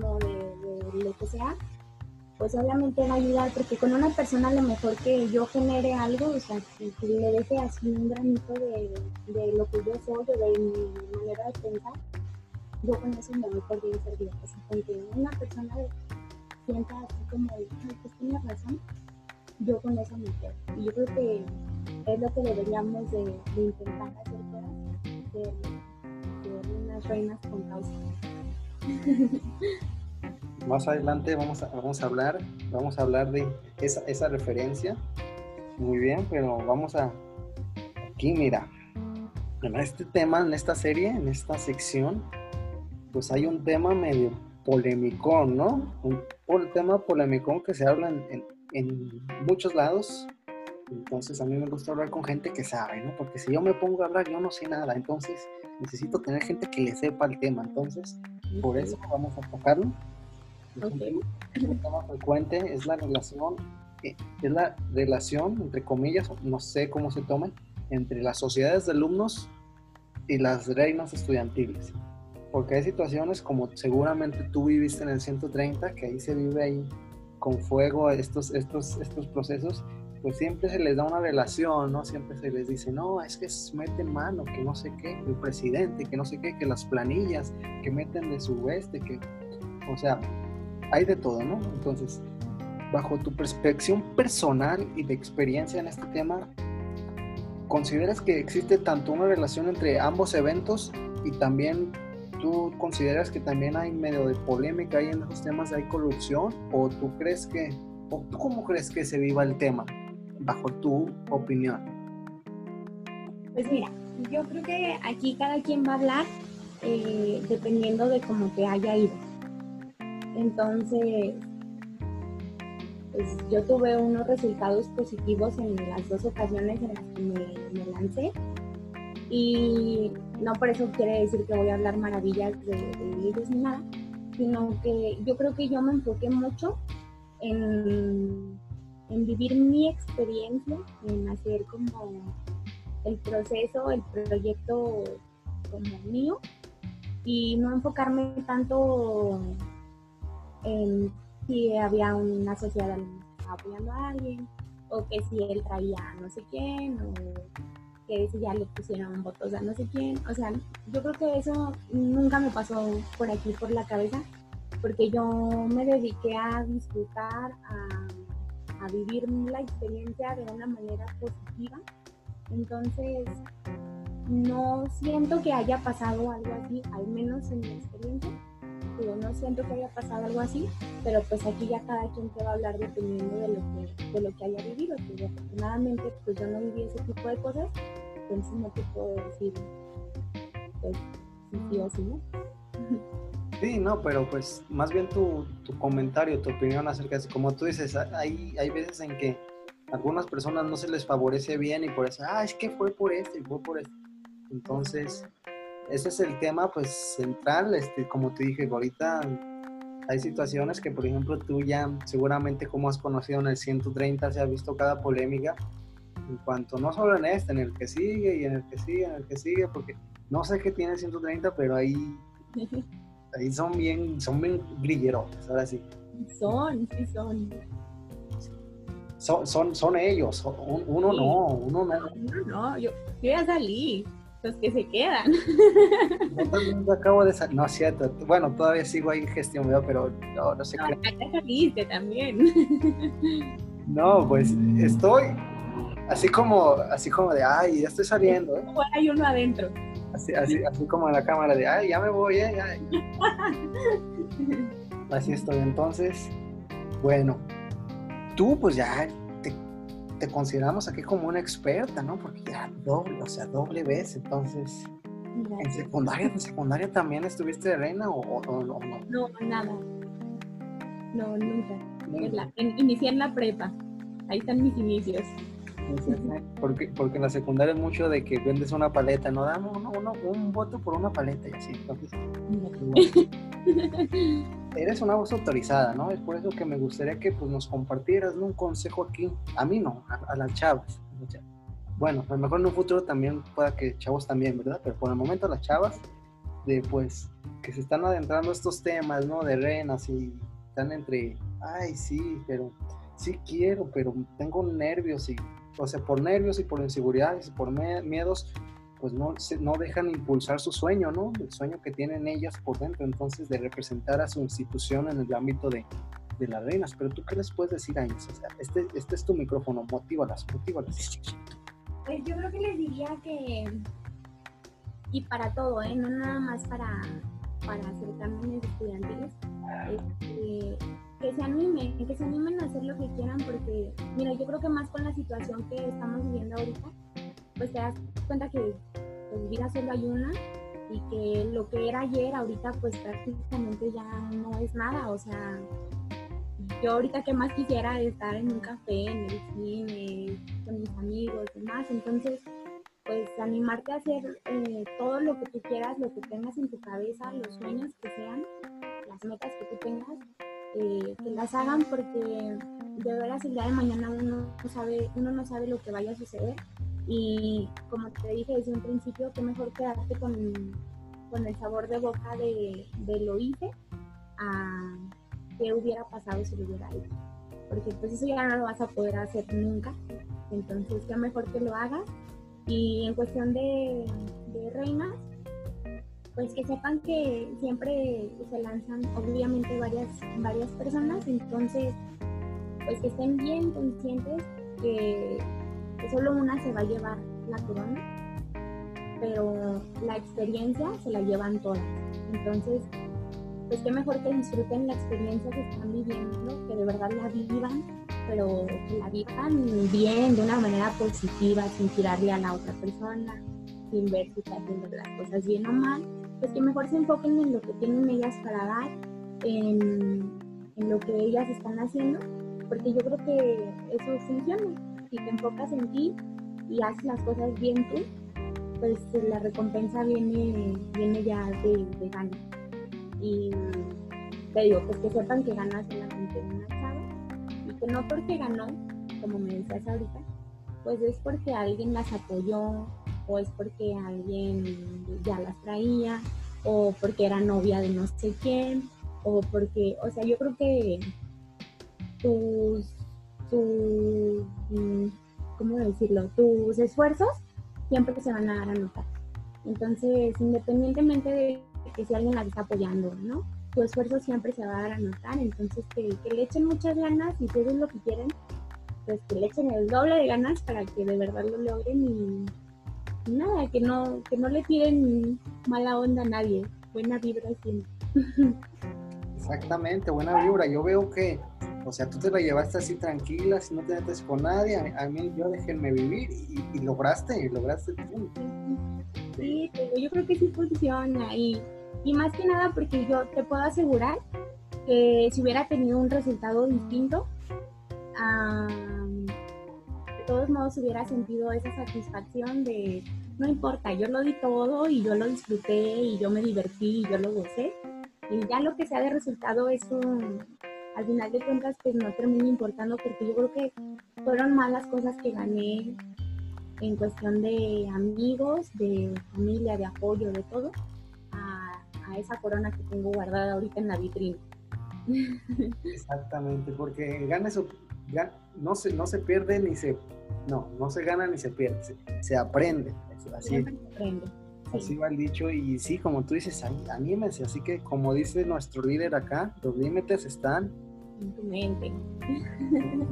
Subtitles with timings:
[0.00, 1.56] de, lo que sea,
[2.38, 6.28] pues obviamente va ayudar, porque con una persona a lo mejor que yo genere algo,
[6.28, 8.94] o sea, que, le deje así un granito de,
[9.28, 10.72] de, lo que yo soy o de mi
[11.16, 11.92] manera de pensar,
[12.82, 14.32] yo con eso me voy por bien servida.
[14.42, 15.74] O sea, que una persona
[16.66, 17.48] sienta así como,
[18.02, 18.80] pues tiene razón,
[19.60, 20.54] yo con eso me quedo.
[20.78, 21.44] Y yo creo que
[22.06, 24.40] es lo que deberíamos de, intentar hacer
[25.32, 27.90] de, de unas reinas con causa.
[30.66, 32.38] Más adelante vamos a, vamos a hablar,
[32.70, 33.46] vamos a hablar de
[33.80, 34.96] esa, esa referencia.
[35.78, 37.12] Muy bien, pero vamos a
[38.10, 38.68] aquí, mira,
[39.62, 42.22] en este tema, en esta serie, en esta sección,
[43.12, 44.30] pues hay un tema medio
[44.64, 45.94] polémico, ¿no?
[46.02, 50.26] Un, un tema polémico que se habla en, en muchos lados.
[50.90, 53.16] Entonces a mí me gusta hablar con gente que sabe, ¿no?
[53.16, 54.94] Porque si yo me pongo a hablar, yo no sé nada.
[54.94, 55.48] Entonces
[55.80, 57.62] necesito tener gente que le sepa el tema.
[57.62, 58.18] Entonces,
[58.62, 59.92] por eso vamos a tocarlo.
[60.82, 61.18] Okay.
[61.62, 63.56] Un tema frecuente es la relación,
[64.02, 67.50] eh, es la relación, entre comillas, no sé cómo se tome,
[67.90, 69.48] entre las sociedades de alumnos
[70.28, 71.92] y las reinas estudiantiles.
[72.52, 76.88] Porque hay situaciones como seguramente tú viviste en el 130, que ahí se vive ahí
[77.38, 79.84] con fuego estos, estos, estos procesos,
[80.22, 82.04] pues siempre se les da una relación, ¿no?
[82.04, 86.04] Siempre se les dice, no, es que meten mano, que no sé qué, el presidente,
[86.04, 89.20] que no sé qué, que las planillas, que meten de su oeste, que,
[89.90, 90.20] o sea,
[90.92, 91.60] hay de todo, ¿no?
[91.74, 92.20] Entonces,
[92.92, 96.48] bajo tu perspectiva personal y de experiencia en este tema,
[97.68, 100.92] ¿consideras que existe tanto una relación entre ambos eventos
[101.24, 101.92] y también
[102.40, 106.54] tú consideras que también hay medio de polémica ahí en esos temas, hay corrupción?
[106.72, 107.70] ¿O tú crees que,
[108.10, 109.84] o tú cómo crees que se viva el tema,
[110.40, 111.80] bajo tu opinión?
[113.54, 113.90] Pues mira,
[114.30, 116.26] yo creo que aquí cada quien va a hablar
[116.82, 119.14] eh, dependiendo de cómo te haya ido.
[120.36, 121.34] Entonces,
[123.16, 128.32] pues yo tuve unos resultados positivos en las dos ocasiones en las que me, lancé
[129.30, 132.76] y no por eso quiere decir que voy a hablar maravillas de,
[133.26, 133.82] ellos ni nada,
[134.36, 136.78] sino que yo creo que yo me enfoqué mucho
[137.40, 138.60] en,
[139.10, 140.78] en vivir mi experiencia,
[141.08, 142.22] en hacer como
[143.04, 145.04] el proceso, el proyecto
[145.70, 146.38] como mío
[147.24, 149.40] y no enfocarme tanto
[150.64, 151.12] en
[151.46, 152.98] si había una sociedad
[153.48, 154.48] apoyando a alguien
[154.88, 157.12] o que si él traía no sé quién o
[158.06, 160.18] que si ya le pusieron votos a no sé quién.
[160.28, 160.52] O sea,
[160.92, 164.22] yo creo que eso nunca me pasó por aquí, por la cabeza,
[164.80, 165.24] porque yo
[165.68, 167.85] me dediqué a disfrutar, a,
[168.86, 171.80] a vivir la experiencia de una manera positiva.
[172.50, 173.26] Entonces,
[174.28, 178.30] no siento que haya pasado algo así, al menos en mi experiencia.
[179.20, 180.66] No siento que haya pasado algo así,
[181.04, 184.20] pero pues aquí ya cada quien te va a hablar dependiendo de lo que, de
[184.20, 184.96] lo que haya vivido.
[185.06, 187.68] Porque afortunadamente pues yo no viví ese tipo de cosas,
[188.22, 189.52] entonces no te puedo decir
[190.80, 190.96] pues
[191.50, 192.20] sí, sí o sí, ¿no?
[193.60, 197.54] Sí, no, pero pues más bien tu, tu comentario, tu opinión acerca de eso, como
[197.54, 199.38] tú dices, hay, hay veces en que
[199.90, 202.90] a algunas personas no se les favorece bien y por eso, ah, es que fue
[202.92, 203.94] por esto y fue por esto.
[204.50, 205.26] Entonces,
[205.90, 209.20] ese es el tema pues central, este, como te dije, ahorita
[210.08, 214.40] hay situaciones que, por ejemplo, tú ya seguramente como has conocido en el 130 se
[214.40, 215.56] ha visto cada polémica
[216.28, 219.04] en cuanto no solo en este, en el que sigue y en el que sigue,
[219.04, 219.96] en el que sigue, porque
[220.30, 221.94] no sé qué tiene 130, pero ahí,
[223.34, 225.82] ahí son bien, son bien grillerotes, ahora sí.
[226.38, 227.50] Son, sí son.
[229.18, 230.44] Son, son, son ellos,
[230.86, 231.98] uno no, uno no.
[232.14, 232.90] Uno no, yo,
[233.22, 234.04] yo ya salí
[234.42, 235.32] los que se quedan.
[236.36, 240.12] Yo también acabo de salir, no es cierto, bueno, todavía sigo ahí en gestión, pero
[240.34, 241.16] no, no sé no, qué.
[241.18, 242.38] Ya saliste también.
[243.86, 245.26] No, pues estoy
[246.08, 248.56] así como, así como de, ay, ya estoy saliendo.
[248.56, 248.64] ¿eh?
[248.94, 249.70] Hay uno adentro.
[250.16, 252.56] Así, así, así como en la cámara de, ay, ya me voy, ¿eh?
[255.10, 255.58] así estoy.
[255.58, 256.30] Entonces,
[257.02, 257.36] bueno,
[258.34, 259.06] tú pues ya
[259.42, 259.52] te,
[260.18, 262.18] te, consideramos aquí como una experta, ¿no?
[262.18, 264.86] Porque ya doble, o sea, doble vez, entonces...
[265.62, 268.80] ¿En secundaria, en secundaria también estuviste de reina o, o, no?
[269.10, 269.70] No, nada.
[271.12, 271.74] No, nunca.
[272.08, 272.50] nunca.
[272.56, 273.70] En inicié en la prepa.
[274.30, 275.26] Ahí están mis inicios.
[276.60, 280.12] Porque, porque en la secundaria es mucho de que vendes una paleta, no damos uno,
[280.24, 281.72] un voto por una paleta y así.
[284.76, 286.10] Eres una voz autorizada, ¿no?
[286.10, 289.32] Es por eso que me gustaría que pues, nos compartieras un consejo aquí.
[289.56, 291.00] A mí no, a, las chavas.
[291.98, 294.80] Bueno, a lo mejor en un futuro también pueda que chavos también, ¿verdad?
[294.84, 295.98] Pero por el momento las chavas,
[296.66, 297.30] de pues
[297.62, 299.42] que se están adentrando estos temas, ¿no?
[299.42, 300.32] De renas y
[300.68, 302.70] están entre, ay, sí, pero
[303.16, 305.36] sí quiero, pero tengo nervios y,
[305.78, 308.52] o sea, por nervios y por inseguridades y por miedos,
[309.00, 311.32] pues no, no dejan impulsar su sueño, ¿no?
[311.38, 315.34] El sueño que tienen ellas por dentro, entonces, de representar a su institución en el
[315.34, 315.84] ámbito de,
[316.38, 316.94] de las reinas.
[316.96, 318.26] Pero tú, ¿qué les puedes decir a ellos?
[318.30, 321.20] O sea, este, este es tu micrófono, motívalas, motívalas.
[322.06, 323.64] Pues yo creo que les diría que,
[325.12, 325.94] y para todo, ¿eh?
[325.94, 327.02] No nada más para,
[327.66, 329.32] para certámenes estudiantiles,
[330.20, 330.78] que,
[331.20, 334.60] que se animen, que se animen a hacer lo que quieran, porque, mira, yo creo
[334.60, 336.90] que más con la situación que estamos viviendo ahorita,
[337.56, 337.94] pues te das
[338.26, 338.74] cuenta que
[339.30, 340.30] pues, vida solo hay una
[340.90, 344.04] y que lo que era ayer, ahorita pues prácticamente ya
[344.36, 345.58] no es nada, o sea,
[346.82, 351.44] yo ahorita que más quisiera estar en un café, en el cine, con mis amigos
[351.54, 352.42] demás, entonces
[353.04, 356.80] pues animarte a hacer eh, todo lo que tú quieras, lo que tengas en tu
[356.80, 358.44] cabeza, los sueños que sean,
[359.16, 360.18] las metas que tú tengas,
[360.74, 362.58] eh, que las hagan porque
[362.96, 366.12] de veras el día de mañana uno no sabe, uno no sabe lo que vaya
[366.12, 366.56] a suceder
[367.06, 370.32] y como te dije desde un principio, qué mejor quedarte con,
[371.30, 373.70] con el sabor de boca de, de lo hice
[374.38, 374.98] a
[375.58, 377.10] qué hubiera pasado si lo hubiera hecho.
[377.70, 379.92] Porque pues eso ya no lo vas a poder hacer nunca.
[380.50, 382.08] Entonces, qué mejor que lo hagas.
[382.66, 384.06] Y en cuestión de,
[384.52, 385.14] de reinas,
[386.36, 391.94] pues que sepan que siempre se lanzan obviamente varias, varias personas, entonces
[392.84, 394.44] pues que estén bien conscientes
[394.80, 395.38] que
[396.10, 397.18] solo una se va a llevar
[397.48, 398.42] la corona,
[399.18, 401.82] pero la experiencia se la llevan todas.
[402.32, 402.82] Entonces,
[403.68, 407.82] pues qué mejor que disfruten la experiencia que están viviendo, que de verdad la vivan,
[408.28, 413.42] pero que la vivan bien, de una manera positiva, sin tirarle a la otra persona,
[413.90, 416.15] sin ver si está haciendo las cosas bien o mal.
[416.40, 418.98] Pues que mejor se enfoquen en lo que tienen ellas para dar,
[419.44, 420.38] en,
[420.76, 422.20] en lo que ellas están haciendo,
[422.68, 426.14] porque yo creo que eso funciona si te enfocas en ti
[426.68, 428.02] y haces las cosas bien tú,
[428.80, 432.38] pues la recompensa viene, viene ya de, de ganas.
[433.20, 433.50] Y
[434.52, 437.00] te digo, pues que sepan que ganas solamente una chava
[437.68, 438.66] y que no porque ganó,
[439.20, 440.20] como me decías ahorita,
[440.84, 442.86] pues es porque alguien las apoyó
[443.26, 446.20] o es porque alguien ya las traía
[446.64, 448.88] o porque era novia de no sé quién
[449.24, 451.00] o porque, o sea, yo creo que
[452.22, 452.96] tus
[453.50, 455.06] tu, mm,
[455.58, 456.28] ¿cómo decirlo?
[456.36, 457.28] Tus esfuerzos
[457.88, 459.04] siempre se van a dar a notar.
[459.64, 461.62] Entonces, independientemente de
[461.94, 463.42] que si alguien la está apoyando, ¿no?
[463.72, 465.38] Tu esfuerzo siempre se va a dar a notar.
[465.38, 468.28] Entonces, que, le echen muchas ganas y si es lo que quieren,
[469.04, 472.46] pues que le echen el doble de ganas para que de verdad lo logren y,
[473.30, 475.38] nada, que no, que no le tiren
[475.68, 476.66] mala onda a nadie.
[476.92, 477.90] Buena vibra siempre.
[479.36, 480.66] Exactamente, buena vibra.
[480.66, 481.38] Yo veo que
[481.86, 484.76] o sea, tú te la llevaste así tranquila, si no te metes con nadie.
[484.76, 486.28] A mí, yo déjenme vivir
[486.74, 487.94] y, lograste, y lograste
[489.36, 491.36] Sí, pero yo creo que sí funciona.
[491.36, 491.62] Y,
[492.04, 494.18] y más que nada porque yo te puedo asegurar
[494.84, 497.28] que si hubiera tenido un resultado distinto,
[498.16, 498.95] de
[500.26, 503.02] todos modos hubiera sentido esa satisfacción de
[503.38, 507.08] no importa, yo lo di todo y yo lo disfruté y yo me divertí y
[507.08, 507.72] yo lo gocé.
[508.30, 509.82] Y ya lo que sea de resultado es
[510.96, 513.72] al final de cuentas pues no termina importando porque yo creo que
[514.24, 515.94] fueron malas cosas que gané
[516.80, 520.72] en cuestión de amigos, de familia, de apoyo, de todo,
[521.32, 521.72] a,
[522.18, 524.36] esa corona que tengo guardada ahorita en la vitrina.
[525.84, 527.50] Exactamente, porque gana
[528.56, 529.96] no se, no se pierde ni se,
[530.48, 531.80] no, no se gana ni se pierde,
[532.20, 532.94] se, aprende.
[533.36, 534.26] Así, se aprende.
[534.72, 538.82] Así va el dicho y sí, como tú dices, anímense, así que como dice nuestro
[538.82, 540.70] líder acá, los límites están
[541.20, 541.92] en tu mente.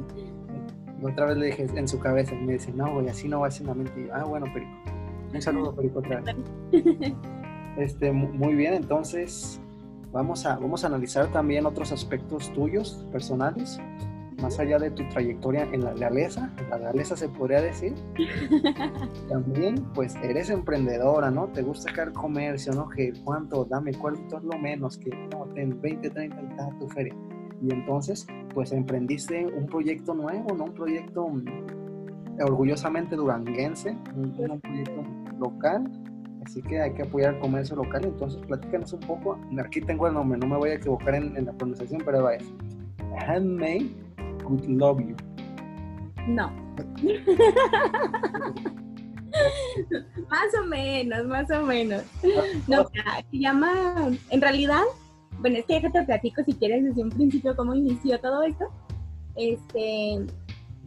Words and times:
otra 1.03 1.27
vez 1.27 1.37
le 1.37 1.45
dije 1.47 1.67
en 1.75 1.87
su 1.87 1.99
cabeza 1.99 2.33
y 2.35 2.45
me 2.45 2.53
dice, 2.53 2.71
no, 2.73 2.93
güey, 2.93 3.07
así 3.09 3.27
no 3.27 3.41
va 3.41 3.47
a 3.47 3.51
ser 3.51 3.63
en 3.63 3.67
la 3.67 3.73
mente. 3.75 4.09
ah, 4.11 4.23
bueno, 4.23 4.45
Perico. 4.53 4.71
Un 5.33 5.41
saludo, 5.41 5.75
Perico, 5.75 5.99
otra 5.99 6.21
vez. 6.21 6.35
Este, 7.77 8.09
muy 8.09 8.55
bien, 8.55 8.73
entonces 8.73 9.59
vamos 10.13 10.45
a, 10.45 10.55
vamos 10.55 10.85
a 10.85 10.87
analizar 10.87 11.29
también 11.33 11.65
otros 11.65 11.91
aspectos 11.91 12.53
tuyos, 12.53 13.05
personales, 13.11 13.81
más 14.41 14.59
allá 14.59 14.77
de 14.79 14.91
tu 14.91 15.07
trayectoria 15.09 15.63
en 15.71 15.83
la 15.83 15.93
realeza, 15.93 16.53
en 16.57 16.69
la 16.69 16.77
realeza 16.77 17.15
se 17.15 17.29
podría 17.29 17.61
decir. 17.61 17.93
También, 19.29 19.75
pues, 19.93 20.15
eres 20.23 20.49
emprendedora, 20.49 21.31
¿no? 21.31 21.47
Te 21.47 21.61
gusta 21.61 21.89
sacar 21.89 22.13
comercio, 22.13 22.73
¿no? 22.73 22.89
Que 22.89 23.13
cuánto, 23.23 23.65
dame 23.65 23.93
cuánto 23.93 24.37
es 24.37 24.43
lo 24.43 24.57
menos, 24.57 24.97
que 24.97 25.09
no, 25.31 25.45
ten 25.53 25.79
20, 25.81 26.09
30 26.09 26.41
y 26.41 26.79
tu 26.79 26.87
feria 26.89 27.15
y 27.61 27.73
entonces, 27.73 28.27
pues 28.53 28.71
emprendiste 28.71 29.45
un 29.45 29.65
proyecto 29.65 30.13
nuevo, 30.13 30.55
¿no? 30.55 30.65
Un 30.65 30.73
proyecto 30.73 31.27
mm, 31.27 32.41
orgullosamente 32.41 33.15
duranguense, 33.15 33.97
un, 34.15 34.33
proyecto 34.61 35.03
local, 35.39 35.91
así 36.45 36.61
que 36.61 36.81
hay 36.81 36.93
que 36.93 37.03
apoyar 37.03 37.35
el 37.35 37.39
comercio 37.39 37.75
local. 37.75 38.05
Entonces, 38.05 38.41
platícanos 38.45 38.93
un 38.93 38.99
poco. 39.01 39.39
Aquí 39.63 39.81
tengo 39.81 40.07
el 40.07 40.13
nombre, 40.13 40.37
no 40.37 40.47
me 40.47 40.57
voy 40.57 40.71
a 40.71 40.75
equivocar 40.75 41.15
en, 41.15 41.45
la 41.45 41.53
pronunciación, 41.53 42.01
pero 42.05 42.29
es 42.29 42.43
Handmade 43.27 43.89
Good 44.45 44.65
Love 44.67 45.01
You. 45.01 45.15
No. 46.27 46.51
más 50.29 50.53
o 50.59 50.65
menos, 50.65 51.25
más 51.25 51.49
o 51.51 51.63
menos. 51.63 52.03
No, 52.67 52.87
se 52.87 53.37
llama, 53.37 54.11
en 54.29 54.41
realidad, 54.41 54.83
bueno, 55.39 55.57
es 55.57 55.65
que 55.65 55.75
déjate 55.75 56.03
platico 56.03 56.43
si 56.43 56.53
quieres 56.53 56.83
desde 56.83 57.03
un 57.03 57.09
principio 57.09 57.55
cómo 57.55 57.75
inició 57.75 58.19
todo 58.19 58.43
esto. 58.43 58.65
Este, 59.35 60.25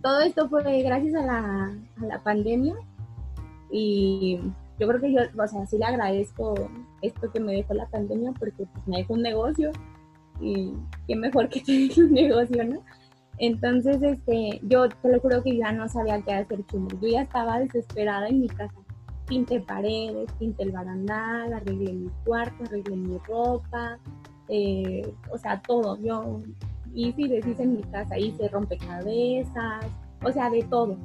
todo 0.02 0.20
esto 0.20 0.48
fue 0.48 0.82
gracias 0.82 1.14
a 1.14 1.26
la, 1.26 1.76
a 2.00 2.06
la 2.06 2.22
pandemia 2.22 2.74
y 3.70 4.40
yo 4.78 4.88
creo 4.88 5.00
que 5.00 5.12
yo, 5.12 5.20
o 5.42 5.48
sea, 5.48 5.66
sí 5.66 5.76
le 5.76 5.84
agradezco 5.84 6.54
esto 7.02 7.30
que 7.30 7.40
me 7.40 7.52
dejó 7.52 7.74
la 7.74 7.86
pandemia 7.86 8.32
porque 8.38 8.66
pues, 8.72 8.86
me 8.86 8.98
dejó 8.98 9.14
un 9.14 9.22
negocio 9.22 9.70
y 10.40 10.72
qué 11.06 11.16
mejor 11.16 11.48
que 11.48 11.60
tener 11.60 11.90
un 11.98 12.12
negocio, 12.12 12.64
¿no? 12.64 12.82
Entonces, 13.38 14.02
este, 14.02 14.60
yo 14.64 14.88
te 14.88 15.08
lo 15.08 15.20
juro 15.20 15.42
que 15.42 15.56
ya 15.56 15.72
no 15.72 15.88
sabía 15.88 16.20
qué 16.22 16.32
hacer 16.32 16.64
chulo. 16.66 16.88
Yo 17.00 17.08
ya 17.08 17.22
estaba 17.22 17.58
desesperada 17.60 18.28
en 18.28 18.40
mi 18.40 18.48
casa. 18.48 18.74
Pinté 19.26 19.60
paredes, 19.60 20.32
pinté 20.38 20.64
el 20.64 20.72
barandal, 20.72 21.52
arreglé 21.52 21.92
mi 21.92 22.10
cuarto, 22.24 22.64
arreglé 22.64 22.96
mi 22.96 23.18
ropa, 23.28 23.98
eh, 24.48 25.02
o 25.30 25.38
sea, 25.38 25.60
todo. 25.62 25.98
Yo 26.00 26.40
hice 26.94 27.22
y 27.22 27.28
deshice 27.28 27.62
en 27.62 27.74
mi 27.74 27.82
casa, 27.82 28.18
hice 28.18 28.48
rompecabezas, 28.48 29.86
o 30.24 30.32
sea, 30.32 30.50
de 30.50 30.62
todo. 30.64 30.96